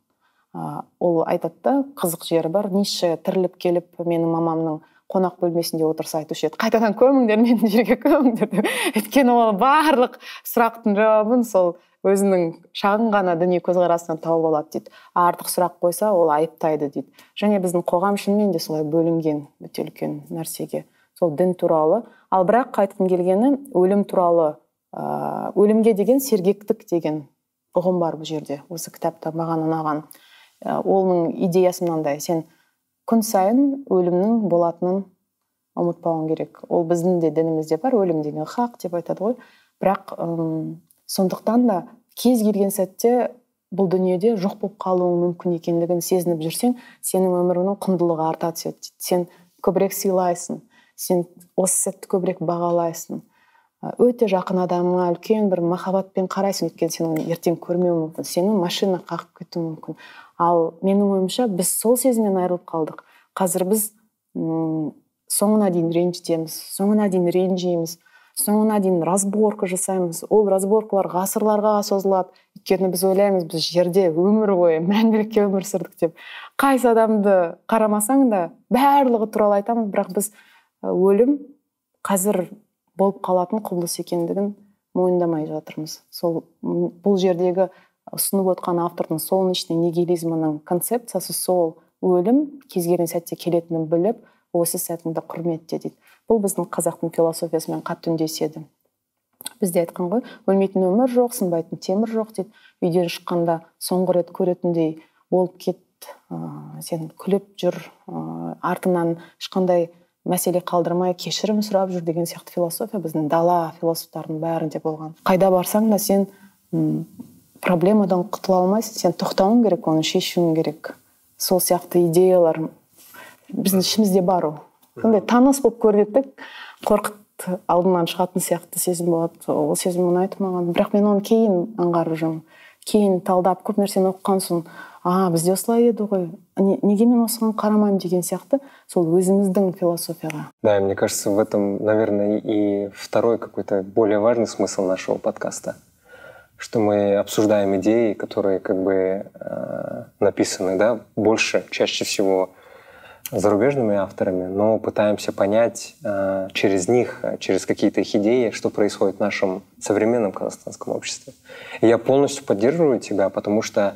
[0.54, 6.22] А, ол айтады да қызық жері бар ницше тіріліп келіп менің мамамның қонақ бөлмесінде отырса
[6.22, 6.58] айтушы еді.
[6.60, 8.68] Қайтадан көміңдер мені жерге көміңдер деп.
[8.96, 10.18] Өйткені ол барлық
[10.48, 11.74] сұрақтың жауабын сол
[12.06, 14.94] өзінің шағын ғана діни көзқарасынан тауып алады дейді.
[15.18, 17.08] Артық сұрақ қойса ол айыптайды дейді.
[17.38, 20.86] Және біздің қоғам шынымен де солай бөлінген өте үлкен нәрсеге.
[21.18, 24.54] Сол дін туралы ал бірақ айтқым келгені өлім туралы
[24.96, 27.26] ә, өлімге деген сергектік деген
[27.76, 30.02] ұғым бар бұл жерде осы кітапта маған ұнаған.
[30.64, 32.46] Ә, оның идеясы мынандай сен
[33.08, 35.04] күн сайын өлімнің болатынын
[35.78, 36.62] ұмытпауың керек.
[36.68, 39.36] Ол біздің де дінімізде бар өлім деген хақ деп айтады ғой.
[39.82, 41.78] Бірақ ұм, сондықтан да
[42.16, 43.32] кез келген сәтте
[43.72, 46.76] бұл дүниеде жоқ болып қалуың мүмкін екендігін сезініп жүрсең
[47.08, 49.26] сенің өміріңнің құндылығы арта түседі сен
[49.64, 50.60] көбірек сыйлайсың.
[51.02, 53.22] Сен осы сәтті көбірек бағалайсың.
[53.98, 59.00] Өте жақын адамыңа үлкен бір махаббатпен қарайсың өйткені сен оны ертең көрмеуі мүмкін сені машина
[59.08, 59.96] қағып кетуі мүмкін.
[60.38, 63.02] Ал менің ойымша біз сол сезімнен айырылып қалдық.
[63.34, 63.88] Қазір біз
[64.38, 64.92] м
[65.26, 67.96] соңына дейін ренжітеміз соңына дейін ренжиміз
[68.38, 70.22] соңына дейін разборка жасаймыз.
[70.30, 72.30] Ол разборкалар ғасырларға созылады.
[72.56, 76.14] Өйткені біз ойлаймыз біз жерде өмір бойы мәңгілікке өмір сүрдік деп.
[76.54, 80.30] Қайсы адамды қарамасаң да барлығы туралы айтамыз бірақ біз
[80.82, 81.38] өлім
[82.06, 82.46] қазір
[82.98, 84.52] болып қалатын құбылыс екендігін
[84.98, 86.00] мойындамай жатырмыз.
[86.10, 87.70] Сол бұл жердегі
[88.12, 94.20] ұсынып отқан автордың солнечный нигилизмінің концепциясы сол өлім кез келген сәтте келетінін біліп
[94.52, 95.96] осы сәтіңді құрметте дейді.
[96.28, 98.66] Бұл біздің қазақтың философиясымен қатты үндеседі.
[99.62, 102.52] Бізде айтқан ғой өлмейтін өмір жоқ сынбайтын темір жоқ дейді.
[102.82, 104.98] Үйден шыққанда соңғы рет көретіндей
[105.30, 105.80] болып кет
[106.28, 109.88] ә, сен күліп жүр ә, артыңнан ешқандай
[110.28, 115.16] мәселе қалдырмай кешірім сұрап жүр деген сияқты философия біздің дала философтарының бәрінде болған.
[115.26, 116.28] Қайда барсаң да сен
[117.62, 118.98] проблемадан құтыла алмайсың.
[119.00, 120.94] Сен тоқтауың керек оны шешуің керек.
[121.38, 122.68] Сол сияқты идеялар
[123.50, 124.56] біздің ішімізде бар ол.
[125.00, 126.24] Сондай таныс болып көрінеді
[126.86, 127.18] қорқыт
[127.66, 129.42] алдынан шығатын сияқты сезім болады.
[129.50, 130.70] Ол сезім ұнайды маған.
[130.74, 132.42] Бірақ мен оны кейін аңғарып жүрмін.
[132.87, 134.63] кейін талдап көп нәрсені оқыған соң
[135.07, 136.27] а бізде осылай еді ғой
[136.59, 138.59] неге мен осыған қарамаймын деген сияқты
[138.91, 144.47] сол өзіміздің философияға да мне кажется в этом наверное и второй какой то более важный
[144.47, 145.75] смысл нашего подкаста
[146.57, 148.93] что мы обсуждаем идеи которые как бы
[149.33, 152.51] э, написаны да больше чаще всего
[153.30, 159.20] зарубежными авторами, но пытаемся понять э, через них, через какие-то их идеи, что происходит в
[159.20, 161.32] нашем современном казахстанском обществе.
[161.80, 163.94] И я полностью поддерживаю тебя, потому что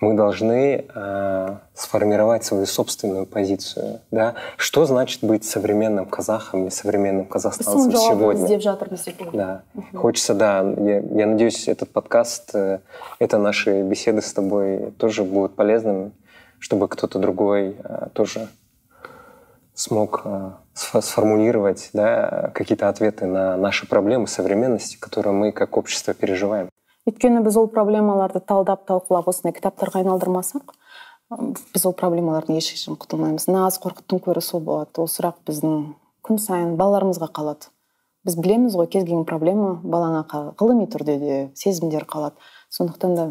[0.00, 4.00] мы должны э, сформировать свою собственную позицию.
[4.10, 4.34] Да?
[4.56, 8.46] Что значит быть современным казахом и современным казахстанцем сегодня?
[9.32, 9.62] Да.
[9.74, 9.98] Угу.
[9.98, 10.60] Хочется, да.
[10.78, 12.80] Я, я надеюсь, этот подкаст, э,
[13.18, 16.12] это наши беседы с тобой тоже будут полезными,
[16.58, 18.48] чтобы кто-то другой э, тоже
[19.76, 26.68] смог э, сформулировать да, какие-то ответы на наши проблемы современности, которые мы как общество переживаем.
[27.06, 30.72] өйткені біз ол проблемаларды талдап талқылап осындай кітаптарға айналдырмасақ
[31.30, 33.46] біз ол проблемалардан ешқашан құтылмаймыз.
[33.46, 34.90] Нағыз қорқыттың көрі сол болады.
[34.98, 35.94] Ол сұрақ біздің
[36.26, 37.70] күн сайын балаларымызға қалады.
[38.26, 40.24] Біз білеміз ғой кез келген проблема балаңа
[40.58, 42.34] ғылыми түрде де сезімдер қалады.
[42.74, 43.26] Сондықтан да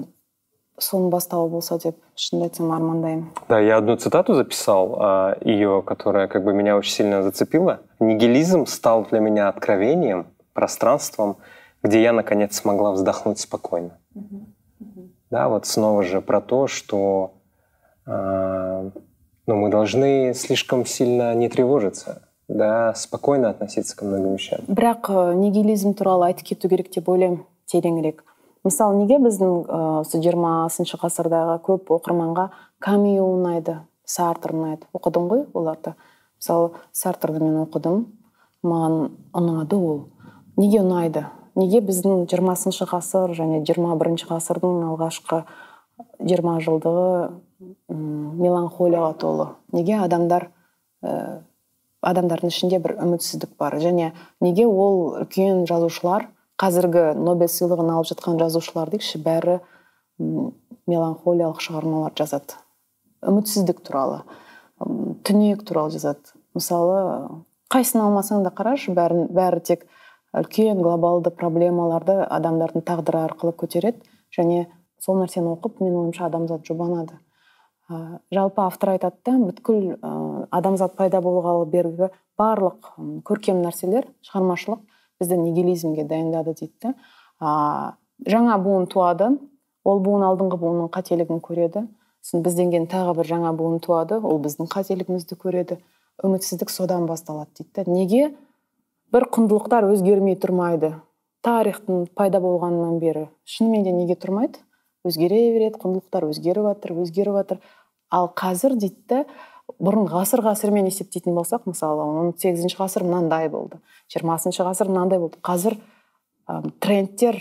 [0.77, 3.29] соның бастауы болса деп шынымды айтсам армандаймын.
[3.49, 7.79] Да я одну цитату записал а, ее которая как бы меня очень сильно зацепила.
[7.99, 11.37] Нигилизм стал для меня откровением пространством
[11.83, 13.99] где я наконец смогла вздохнуть спокойно
[15.29, 17.33] да вот снова же про то что
[18.07, 18.91] э,
[19.47, 24.59] ну, мы должны слишком сильно не тревожиться да спокойно относиться ко многим вещам.
[24.67, 28.23] Бірақ нигилизм туралы айтып кету керек деп ойлаймын тереңірек
[28.65, 29.69] мысалы неге біздің
[30.01, 32.49] осы жиырмасыншы ғасырдағы көп оқырманға
[32.83, 34.89] камю ұнайды сартр ұнайды?
[34.95, 35.95] Оқыдың ғой оларды.
[36.39, 38.05] Мысалы сартрды мен оқыдым
[38.65, 40.01] маған ұнады ол.
[40.57, 41.25] Неге ұнайды?
[41.55, 45.43] Неге біздің жиырмасыншы ғасыр және жиырма бірінші ғасырдың алғашқы
[46.19, 47.31] жиырма жылдығы
[47.89, 49.47] меланхолияға толы?
[49.71, 50.49] Неге адамдар
[51.03, 51.41] ә,
[52.03, 53.77] адамдардың ішінде бір үмітсіздік бар?
[53.79, 54.11] Және
[54.43, 56.27] неге ол үлкен жазушылар
[56.61, 59.59] қазіргі нобель сыйлығын алып жатқан жазушылар дейікші бәрі
[60.87, 62.55] меланхолиялық шығармалар жазады.
[63.25, 64.23] Үмітсіздік туралы
[65.27, 66.35] түнек туралы жазады.
[66.55, 69.85] Мысалы қайсысын алмасаң да қарашы бәрін бәрі тек
[70.35, 74.03] үлкен глобалды проблемаларды адамдардың тағдыры арқылы көтереді
[74.35, 74.65] және
[75.01, 77.19] сол нәрсені оқып менің ойымша адамзат жұбанады.
[77.89, 82.95] Ә, жалпы автор айтады да бүткіл ә, адамзат пайда болғалы бергі барлық
[83.27, 84.81] көркем нәрселер шығармашылық
[85.21, 86.93] бізді нигилизмге дайындады дейді
[87.41, 89.29] да жаңа буын туады
[89.85, 91.85] ол буын алдыңғы буынның қателігін көреді.
[92.25, 95.77] Сосын бізден кейін тағы бір жаңа буын туады ол біздің қателігімізді көреді.
[96.23, 98.31] Үмітсіздік содан басталады дейді да неге?
[99.13, 100.95] Бір құндылықтар өзгермей тұрмайды.
[101.45, 103.27] Тарихтың пайда болғанынан бері.
[103.45, 104.63] Шынымен де неге тұрмайды?
[105.05, 107.59] Өзгере береді құндылықтар өзгеріп жатыр өзгеріп жатыр
[108.09, 109.25] ал қазір дейді
[109.81, 113.79] бұрын ғасыр ғасырмен есептейтін болсақ мысалы он сегізінші ғасыр мынандай болды
[114.11, 115.39] жиырмасыншы ғасыр мынандай болды.
[115.43, 115.77] Қазір
[116.83, 117.39] трендтер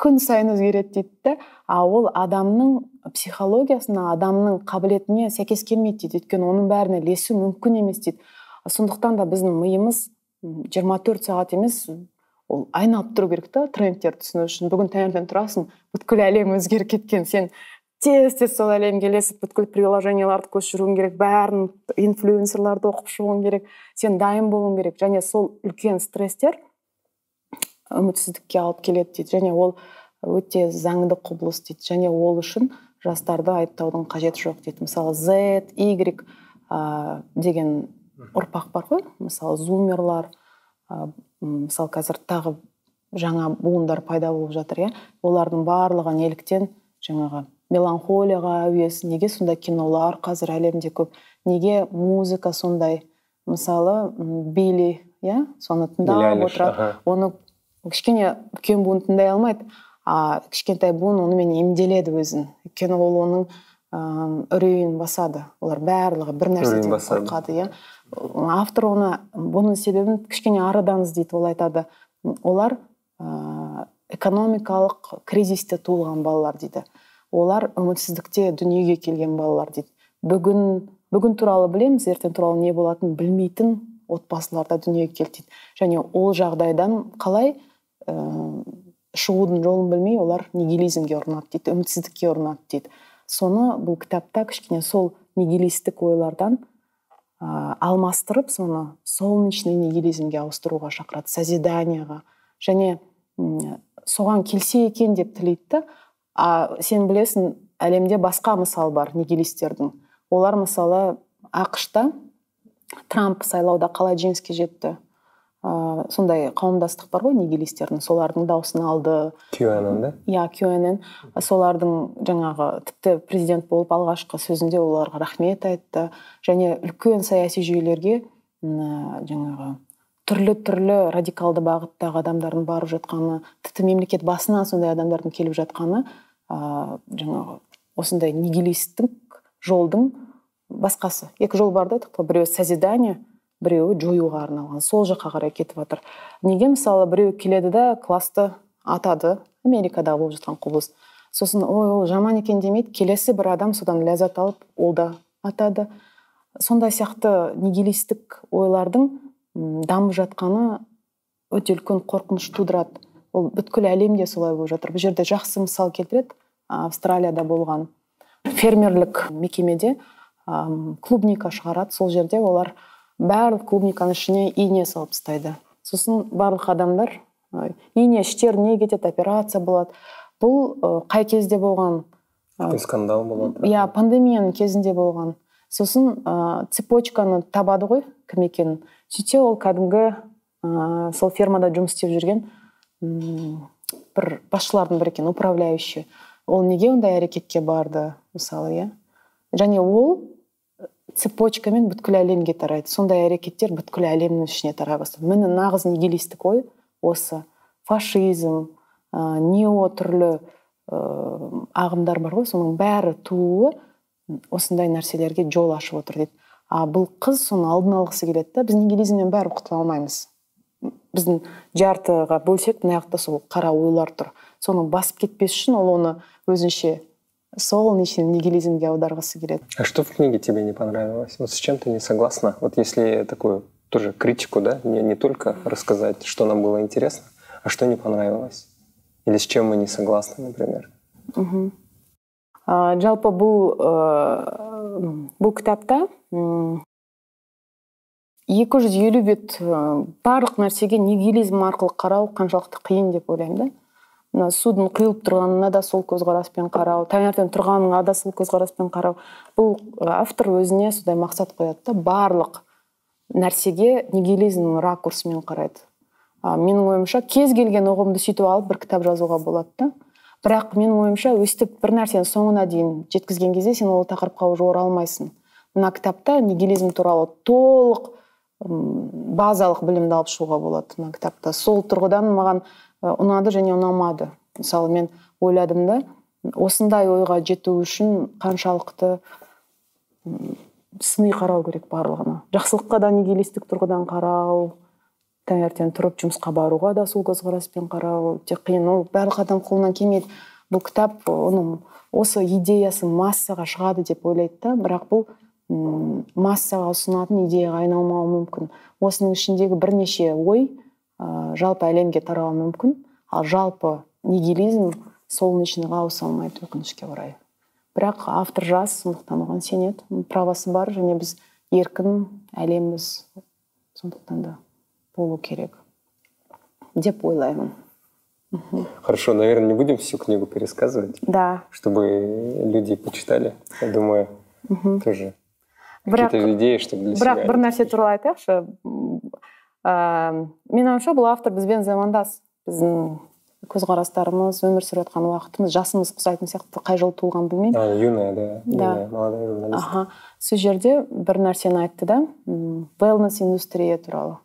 [0.00, 1.34] күн сайын өзгереді дейді да
[1.68, 2.78] а ол адамның
[3.14, 6.24] психологиясына адамның қабілетіне сәйкес келмейді дейді.
[6.24, 8.18] Өйткені оның бәріне ілесу мүмкін емес дейді.
[8.64, 10.08] Сондықтан да біздің миымыз
[10.42, 11.84] 24 сағат емес
[12.48, 14.72] ол айналып тұру керек та трендтерді түсіну үшін.
[14.72, 17.50] Бүгін таңертең тұрасың бүткіл әлем өзгеріп кеткен сен
[18.04, 24.18] тез тез сол әлемге ілесіп бүткіл приложенияларды көшіруің керек бәрін инфлюенсерларды оқып шығуың керек сен
[24.20, 24.98] дайын болуың керек.
[25.00, 26.58] Және сол үлкен стресстер
[27.94, 29.36] үмітсіздікке алып келеді дейді.
[29.38, 29.76] Және ол
[30.24, 31.80] өте заңды құбылыс дейді.
[31.88, 32.70] Және ол үшін
[33.04, 34.84] жастарды айыптаудың қажеті жоқ дейді.
[34.84, 35.96] Мысалы z y
[36.70, 37.88] ә, деген
[38.34, 39.04] ұрпақ бар ғой.
[39.18, 40.30] Мысалы зумерлар
[40.90, 41.08] ә,
[41.40, 42.56] мысалы қазір тағы
[43.14, 44.94] жаңа буындар пайда болып жатыр иә.
[45.22, 46.70] Олардың барлығы неліктен
[47.04, 51.14] жаңағы меланхолияға әуес неге сондай кинолар қазір әлемде көп?
[51.44, 53.02] Неге музыка сондай?
[53.46, 57.32] Мысалы билли иә соны тыңдап отырады оны
[57.90, 59.66] кішкене үлкен буын тыңдай алмайды.
[60.04, 62.48] А кішкентай буын онымен емделеді өзін.
[62.68, 63.46] Өйткені ол оның
[64.52, 65.46] үрейін басады.
[65.64, 67.68] Олар барлығы бір нәрседен қорқады иә.
[68.52, 71.86] Автор оны бұның себебін кішкене арыдан іздейді ол айтады.
[72.42, 72.76] Олар
[73.20, 76.84] ыыы экономикалық кризисте туылған балалар дейді.
[77.34, 79.90] Олар үмітсіздікте дүниеге келген балалар дейді.
[80.24, 83.76] Бүгін бүгін туралы білеміз ертең туралы не болатынын білмейтін
[84.10, 85.48] отбасыларда дүниеге келді дейді.
[85.80, 87.54] Және ол жағдайдан қалай
[88.06, 88.14] ә,
[89.14, 92.94] шығудың жолын білмей олар нигилизмге ұрынады дейді үмітсіздікке ұрынады дейді.
[93.30, 96.60] Соны бұл кітапта кішкене сол нигилистік ойлардан
[97.40, 102.22] ә, алмастырып соны солнечный нигилизмге ауыстыруға шақырады созиданияға
[102.62, 102.98] және
[104.06, 105.82] соған келсе екен деп тілейді
[106.34, 109.92] а сен білесің әлемде басқа мысал бар нигилистердің.
[110.30, 111.16] Олар мысалы
[111.52, 112.10] ақшта
[113.08, 114.96] трамп сайлауда қалай жеңіске жетті?
[115.64, 119.14] Ә, сондай қауымдастық бар ғой нигилистердің солардың дауысын алды.
[119.56, 120.98] Qnn да иә qnn
[121.40, 121.94] солардың
[122.28, 126.10] жаңағы тіпті президент болып алғашқы сөзінде оларға рахмет айтты.
[126.44, 128.20] Және үлкен саяси жүйелерге
[128.62, 129.74] жаңағы
[130.28, 136.04] түрлі түрлі радикалды бағыттағы адамдардың барып жатқаны тіпті мемлекет басына сондай адамдардың келіп жатқаны
[136.48, 137.58] ә, жаңағы
[137.96, 140.10] осындай нигилисттік жолдың
[140.70, 141.28] басқасы.
[141.38, 143.18] Екі жол бар да біреуі созидание
[143.64, 144.80] біреуі жоюға арналған.
[144.84, 146.00] Сол жаққа қарай кетіп жатыр.
[146.42, 148.50] Неге мысалы біреу келеді да классты
[148.84, 149.38] атады?
[149.64, 150.90] Америкада болып жатқан құбылыс.
[151.32, 155.88] Сосын ой ол жаман екен демейді келесі бір адам содан ләззат алып ол да атады
[156.60, 159.08] сондай сияқты нигилистік ойлардың
[159.54, 160.80] дамып жатқаны
[161.54, 163.00] өте үлкен қорқыныш тудырады.
[163.32, 164.92] Ол бүткіл әлемде солай болып жатыр.
[164.94, 166.34] Бұл жерде жақсы мысал келтіреді
[166.68, 167.88] австралияда болған
[168.44, 169.96] фермерлік мекемеде
[170.46, 171.94] клубника шығарады.
[171.94, 172.74] Сол жерде олар
[173.18, 175.54] барлық клубниканың ішіне ине салып тастайды.
[175.82, 177.20] Сосын барлық адамдар
[177.94, 179.94] ине іштеріне кетеді операция болады.
[180.42, 182.04] Бұл қай кезде болған?
[182.78, 183.66] Скандал болады.
[183.66, 185.34] иә пандемияның кезінде болған.
[185.68, 188.76] Сосын ә, цепочканы табады ғой кім екенін.
[189.14, 192.44] Сөйтсе ол кәдімгі ә, сол фермада жұмыс істеп жүрген
[194.14, 196.06] бір басшылардың бірі екен управляющий.
[196.46, 198.86] Ол неге ондай әрекетке барды мысалы иә?
[199.54, 200.30] Және ол
[201.14, 202.90] цепочкамен бүткіл әлемге тарайды.
[202.90, 205.28] Сондай әрекеттер бүткіл әлемнің ішіне тарай бастады.
[205.30, 206.64] Міне нағыз нигилистік ой
[207.02, 207.44] осы.
[207.88, 208.70] Фашизм
[209.14, 210.32] ә, нео түрлі
[210.90, 211.00] ә,
[211.84, 213.74] ағымдар бар ғой соның бәрі тууы
[214.50, 218.77] осындай нәрселерге жол ашып отыр дейді а бұл қыз соны алдын алғысы келеді да біз
[218.77, 220.19] нигилизмнен бәрібір құтыла алмаймыз
[221.15, 221.41] біздің
[221.77, 224.31] жартыға бөлсек мына жақта сол қара ойлар тұр
[224.63, 226.13] соны басып кетпес үшін ол оны
[226.47, 226.99] өзінше
[227.57, 231.89] солнечный нигилизмге аударғысы келеді а что в книге тебе не понравилось вот с чем ты
[231.89, 236.81] не согласна вот если такую тоже критику да не, не только рассказать что нам было
[236.81, 237.25] интересно
[237.63, 238.67] а что не понравилось
[239.25, 240.89] или с чем мы не согласны например
[241.35, 241.71] угу.
[242.67, 246.07] ә, жалпы бұл ә, бұл кітапта
[248.48, 249.56] екі жүз елу бет
[250.26, 253.70] барлық нәрсеге нигилизм арқылы қарау қаншалықты қиын деп ойлаймын да.
[254.34, 259.14] Мына судың құйылып тұрғанына да сол көзқараспен қарау таңертең тұрғаныңа да сол көзқараспен қарау.
[259.54, 259.76] Бұл
[260.10, 262.64] автор өзіне сондай мақсат қояды да барлық
[263.30, 265.86] нәрсеге нигилизм ракурсымен қарайды.
[266.42, 269.92] А, менің ойымша кез келген ұғымды сөйтіп алып бір кітап жазуға болады да.
[270.44, 275.30] Бірақ менің ойымша өстіп бір нәрсені соңына дейін жеткізген кезде сен ол тақырыпқа уже оралмайсың.
[275.74, 278.12] Мына кітапта нигилизм туралы толық
[278.64, 281.52] базалық білімді алып шығуға болады мына кітапта.
[281.52, 282.62] Сол тұрғыдан маған
[283.02, 284.30] ұнады және ұнамады.
[284.58, 285.08] Мысалы мен
[285.40, 285.98] ойладым да
[286.54, 289.18] осындай ойға жету үшін қаншалықты
[291.02, 292.44] сыни қарау керек барлығына.
[292.54, 294.70] Жақсылыққа да нигилистік тұрғыдан қарау
[295.50, 298.86] таңертең тұрып жұмысқа баруға да сол көзқараспен қарау өте қиын.
[298.88, 300.30] Ол барлық адам қолынан келмейді.
[300.72, 301.80] Бұл кітап оның
[302.12, 304.76] осы идеясы массаға шығады деп ойлайды да.
[304.78, 305.26] Бірақ бұл
[305.69, 308.69] массаға ұсынатын идеяға айналмауы мүмкін
[309.05, 310.65] осының ішіндегі бірнеше ой
[311.21, 312.95] ә, жалпы әлемге тарауы мүмкін
[313.29, 314.95] ал жалпы нигилизм
[315.29, 317.35] солнечныйға ауыса алмайды өкінішке орай
[317.97, 321.35] бірақ автор жас сондықтан оған сенеді правасы бар және біз
[321.69, 322.25] еркін
[322.57, 323.11] әлембіз
[324.01, 324.55] сондықтан да
[325.15, 325.77] болу керек
[326.95, 327.71] деп ойлаймын
[329.03, 331.19] Хорошо, наверное, не будем всю книгу пересказывать.
[331.21, 331.65] Да.
[331.69, 333.53] Чтобы люди почитали.
[333.79, 334.27] Я думаю,
[334.67, 334.99] угу.
[335.01, 335.35] тоже
[336.04, 338.58] Какие-то идеи, чтобы для бірақ бір нәрсе туралы айтайықшы
[339.84, 343.16] ә, менің ойымша бұл автор бізбен замандас біздің
[343.70, 347.98] көзқарастарымыз өмір сүріп жатқан уақытымыз жасымыз ұқсайтын сияқты қай жылы туылғанын білмеймін.
[348.00, 348.46] Юная да.
[348.64, 349.08] Да.
[349.10, 350.06] Молодая аха.
[350.38, 352.20] Сол жерде бір нәрсені айтты да.
[352.46, 354.38] Wellness индустрия туралы.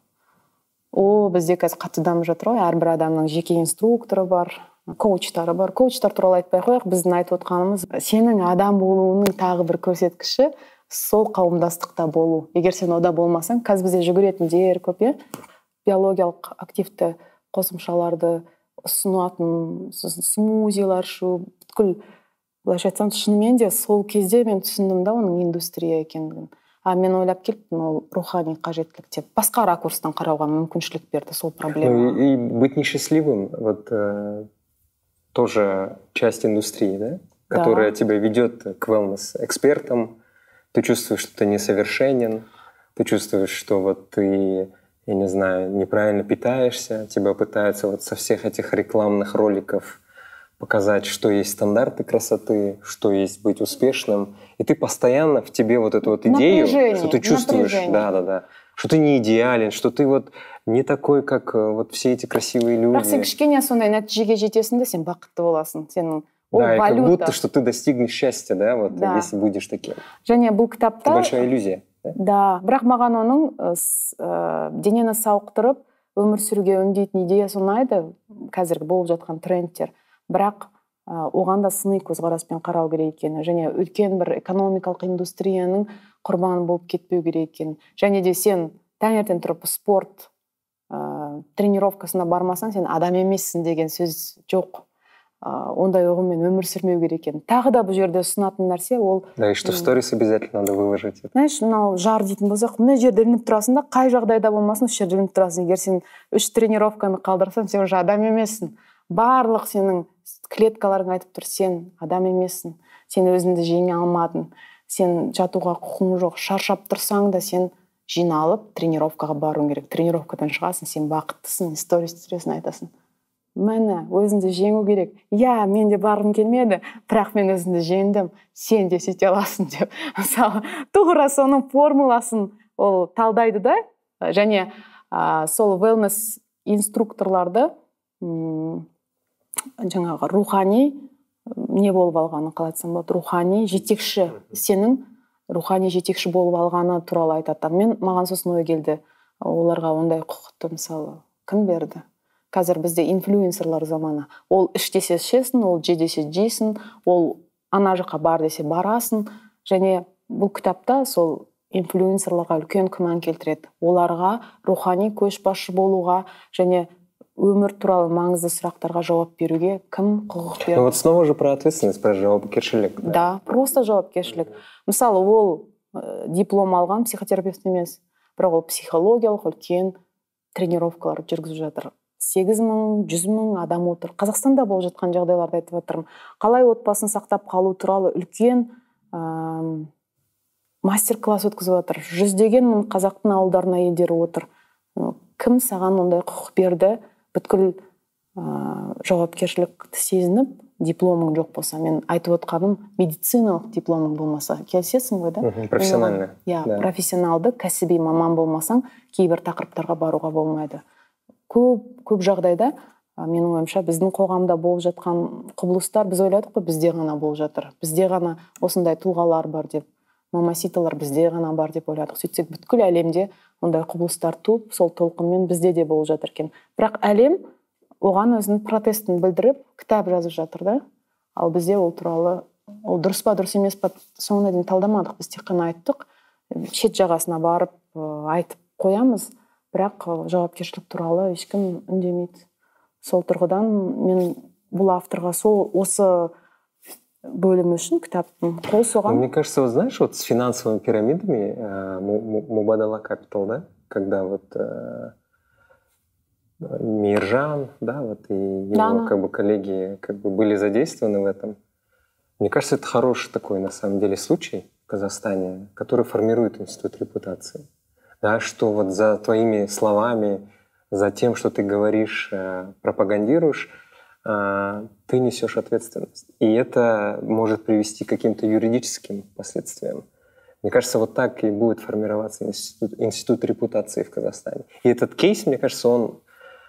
[0.92, 2.64] О бізде қазір қатты дамып жатыр ғой.
[2.70, 4.54] Әрбір адамның жеке инструкторы бар
[4.98, 5.72] коучтары бар.
[5.72, 10.50] Коучтар туралы айтпай ақ қояйық біздің айтып отқанымыз сенің адам болуыңның тағы бір көрсеткіші
[10.90, 12.50] сол қауымдастықта болу.
[12.58, 15.16] Егер сен ода болмасаң қазір бізде жүгіретіндер көп иә?
[15.88, 17.14] Биологиялық активті
[17.56, 18.40] қосымшаларды
[18.86, 22.00] ұсынатын сосын смузилар ішу бүткіл.
[22.66, 26.50] Былайша айтсам шынымен де сол кезде мен түсіндім да оның индустрия екендігін.
[26.84, 29.28] А мен ойлап келіппін ол рухани қажеттілік деп.
[29.38, 32.16] Басқа ракурстан қарауға мүмкіншілік берді сол проблема.
[32.18, 34.46] И, и быть несчастливым вот э,
[35.34, 37.20] тоже часть индустрии да?
[37.48, 37.96] Которая да.
[37.96, 40.22] тебя ведет к wellness экспертам
[40.73, 42.45] ты чувствуешь что ты несовершенен
[42.95, 44.69] ты чувствуешь что вот ты
[45.07, 50.01] я не знаю неправильно питаешься тебя пытаются вот со всех этих рекламных роликов
[50.59, 54.37] показать, что есть стандарты красоты, что есть быть успешным.
[54.57, 58.23] И ты постоянно в тебе вот эту вот идею, напряжение, что ты чувствуешь, да, да,
[58.23, 58.45] да,
[58.75, 60.31] что ты не идеален, что ты вот
[60.67, 62.97] не такой, как э, вот все эти красивые люди.
[62.97, 67.02] бірақ сен кішкене сондай нәтижеге жетесің де сен бақытты боласың сенің Ол да, валюта.
[67.02, 69.16] как будто что ты достигнешь счастья да вот да.
[69.16, 69.94] если будешь таким.
[70.28, 72.62] Және бұл кітапта это большая иллюзия да, да.
[72.64, 75.84] Бірақ маған оның ә, денені сауықтырып
[76.20, 78.02] өмір сүруге үндейтін идеясы ұнайды.
[78.56, 79.94] Қазіргі болып жатқан трендтер.
[80.32, 80.70] Бірақ
[81.10, 85.88] оған да сыни көзқараспен қарау керек екені және үлкен бір экономикалық индустрияның
[86.28, 88.70] құрбаны болып кетпеу керек екенін және де сен
[89.02, 90.30] таңертең тұрып спорт
[90.92, 94.84] ә, тренировкасына бармасаң сен адам емессің деген сөз жоқ.
[95.40, 99.52] Ә, ондай ұғыммен өмір сүрмеу керек екенін тағы да бұл жерде ұсынатын нәрсе ол да
[99.52, 101.22] и что в сторис обязательно надо выложить.
[101.32, 105.16] знаешь мынау жар дейтін болсақ мына жерде ілініп тұрасың да қай жағдайда болмасын осы жерде
[105.16, 105.64] ілініп тұрасың.
[105.64, 106.02] Егер сен
[106.36, 108.76] үш тренировканы қалдырсаң сен уже адам емессің.
[109.10, 110.04] Барлық сенің
[110.52, 112.76] клеткаларың айтып тұр сен адам емессің
[113.08, 114.50] сен өзіңді жеңе алмадың
[114.92, 116.38] сен жатуға құқың жоқ.
[116.38, 117.70] Шаршап тұрсаң да сен
[118.10, 119.90] жиналып тренировкаға баруың керек.
[119.90, 122.90] Тренировкадан шығасың сен бақыттысың сторис түсіресің айтасың.
[123.60, 125.14] Міне өзіңді жеңу керек.
[125.36, 126.80] Иә мен де барғым келмеді
[127.12, 128.30] бірақ мен өзімді жеңдім.
[128.54, 129.92] Сен де сөйте аласың деп.
[130.20, 130.64] Мысалы
[130.96, 133.76] тура соның формуласын ол талдайды да.
[134.22, 134.72] Және
[135.12, 137.70] ә, сол wellness инструкторларды
[139.80, 140.84] жаңағы рухани
[141.56, 143.16] не болып алғаны қалай айтсам болады?
[143.16, 145.00] Рухани жетекші сенің
[145.50, 149.00] рухани жетекші болып алғаны туралы айтады мен маған сосын ой келді.
[149.40, 152.04] Оларға ондай құқықты мысалы кім берді?
[152.54, 154.26] Қазір бізде инфлюенсерлар заманы.
[154.50, 157.38] Ол іш десе ішесің ол же десе жейсің ол
[157.72, 159.28] ана жаққа бар десе барасың
[159.70, 163.70] және бұл кітапта сол инфлюенсерларға үлкен күмән келтіреді.
[163.82, 166.24] Оларға рухани көшбасшы болуға
[166.58, 166.88] және
[167.40, 170.76] өмір туралы маңызды сұрақтарға жауап беруге кім құқық берді?
[170.76, 174.50] ну вот снова же про ответственность про жауапкершілік да, да просто жауапкершілік.
[174.88, 178.00] Мысалы ол ә, диплом алған психотерапевт емес
[178.38, 179.94] бірақ ол психологиялық үлкен
[180.58, 181.92] тренировкалар жүргізіп жатыр.
[182.20, 184.14] Сегіз мың жүз мың адам отыр.
[184.20, 186.08] Қазақстанда болып жатқан жағдайларды айтып жатырмын
[186.44, 188.68] қалай отбасын сақтап қалу туралы үлкен
[189.16, 189.20] ә,
[190.84, 194.50] мастер класс өткізіп жатыр жүздеген мың қазақтың ауылдарының әйелдері отыр.
[195.40, 196.98] Кім саған ондай құқық берді?
[197.36, 201.80] Бүткіл ыыы жауапкершілікті сезініп дипломың жоқ болса.
[201.80, 204.60] Мен айтып отқаным медициналық дипломың болмаса.
[204.68, 205.44] Келісесің ғой да?
[205.72, 206.30] Профессиональный.
[206.48, 210.82] Иә профессионалды кәсіби маман болмасаң кейбір тақырыптарға баруға болмайды.
[211.50, 212.74] Көп көп жағдайда
[213.20, 215.22] менің ойымша біздің қоғамда болып жатқан
[215.60, 217.72] құбылыстар біз ойладық қой бізде ғана болып жатыр.
[217.82, 219.86] Бізде ғана осындай тұлғалар бар деп
[220.32, 222.20] мамаситалар бізде ғана бар деп ойладық.
[222.22, 223.30] Сөйтсек бүткіл әлемде
[223.62, 226.52] ондай құбылыстар туып сол толқынмен бізде де болып жатыр екен.
[226.80, 227.40] Бірақ әлем
[228.00, 230.78] оған өзінің протестін білдіріп кітап жазып жатыр да.
[231.36, 232.44] Ал бізде ол туралы
[232.84, 233.92] ол дұрыс па дұрыс емес па
[234.22, 235.18] соңына дейін талдамадық.
[235.20, 236.06] Біз тек қана айттық
[236.72, 239.32] шет жағасына барып айтып қоямыз.
[239.75, 242.47] бірақ жауапкершілік туралы ешкім үндемейді
[243.05, 243.69] сол тұрғыдан
[244.07, 244.35] мен
[244.75, 246.31] бұл авторға сол осы
[247.25, 252.99] бөлімі үшін кітаптың қол соған мне кажется вот знаешь вот с финансовыми пирамидами э, мубадала
[252.99, 255.13] капитал да когда вот э,
[256.61, 261.57] Миржан, да, вот и его да, как бы коллеги как бы были задействованы в этом.
[262.39, 267.69] Мне кажется, это хороший такой на самом деле случай в Казахстане, который формирует институт репутации.
[268.22, 270.52] Да, что вот за твоими словами,
[270.92, 273.70] за тем, что ты говоришь, э, пропагандируешь,
[274.26, 276.28] а, ты несешь ответственность.
[276.40, 280.06] И это может привести к каким-то юридическим последствиям.
[280.62, 284.66] Мне кажется, вот так и будет формироваться институт, институт репутации в Казахстане.
[284.84, 286.22] И этот кейс, мне кажется, он,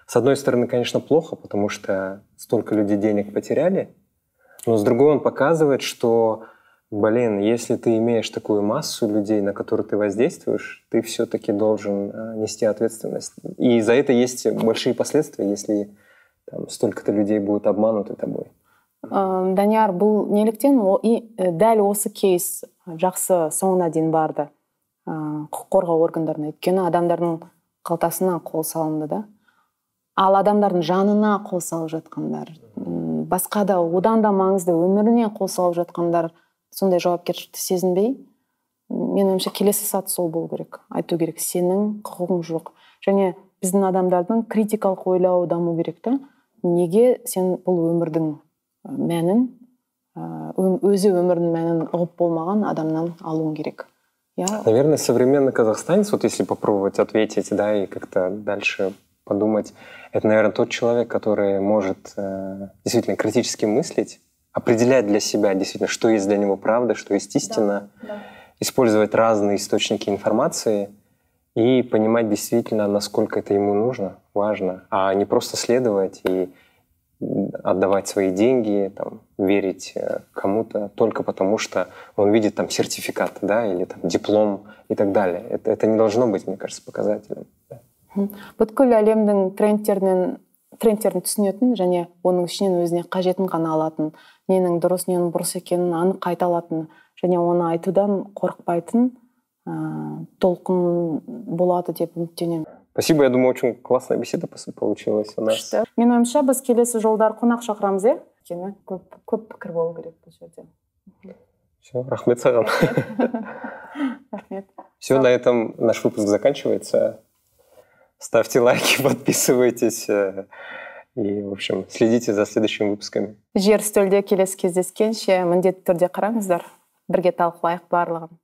[0.07, 3.93] с одной стороны, конечно, плохо, потому что столько людей денег потеряли,
[4.65, 6.45] но с другой он показывает, что,
[6.90, 12.34] блин, если ты имеешь такую массу людей, на которую ты воздействуешь, ты все-таки должен а,
[12.36, 13.34] нести ответственность.
[13.58, 15.90] И за это есть большие последствия, если
[16.50, 18.50] там столько-то людей будут обмануты тобой
[19.10, 20.78] ә, данияр бұл неліктен
[21.58, 24.48] дәл осы кейс жақсы соңына дейін барды
[25.06, 27.38] ә, құқық қорғау органдарына өйткені адамдардың
[27.86, 29.22] қалтасына қол салынды да
[30.16, 32.50] ал адамдардың жанына қол салып жатқандар
[33.30, 36.32] басқа да одан да маңызды өміріне қол салып жатқандар
[36.70, 38.14] сондай жауапкершілікті сезінбей
[38.90, 42.72] менің ойымша келесі саты сол болу керек айту керек сенің құқығың жоқ
[43.06, 43.34] және
[43.64, 46.18] біздің адамдардың критикалық ойлауы даму керек та
[46.62, 48.30] неге сен бұл өмірдің
[48.86, 49.46] мәнін
[50.16, 53.86] өзі өмірдің мәнін ұғып болмаған адамнан алуың керек
[54.36, 54.46] я...
[54.64, 58.92] наверное современный казахстанец вот если попробовать ответить да и как-то дальше
[59.24, 59.74] подумать
[60.12, 64.20] это наверное тот человек который может э, действительно критически мыслить
[64.52, 68.22] определять для себя действительно что есть для него правда что есть истина да, да.
[68.60, 70.90] использовать разные источники информации
[71.54, 76.48] и понимать действительно насколько это ему нужно важно а не просто следовать и
[77.64, 83.66] отдавать свои деньги, там, верить э, кому-то только потому, что он видит там сертификат, да,
[83.66, 85.42] или там диплом и так далее.
[85.48, 87.46] Это, это не должно быть, мне кажется, показателем.
[88.56, 90.38] бүткіл әлемдің трендтерінен
[90.80, 94.14] трендтерін түсінетін және оның ішінен өзіне қажетін ғана алатын
[94.50, 96.86] ненің дұрыс ненің бұрыс екенін анық айта алатын
[97.22, 99.10] және оны айтудан қорықпайтын
[99.66, 99.76] ә,
[100.42, 106.20] толқын болады деп үміттенемін спасибо я думаю очень классная беседа получилась у нас күшті менің
[106.20, 111.36] ойымша біз келесі жолдары қонақ шақырамыз иә өйткені көп көп пікір болу керек бұл жерде
[111.82, 112.66] все рахмет саған
[114.32, 114.66] рахмет
[114.98, 117.20] все на этом наш выпуск заканчивается
[118.18, 120.46] ставьте лайки подписывайтесь э,
[121.15, 123.35] и в общем следите за следующими выпусками.
[123.55, 126.65] Жер үстелде келесі кездескенше міндетті түрде қараңыздар.
[127.11, 128.37] Бірге талқылайық барлығын.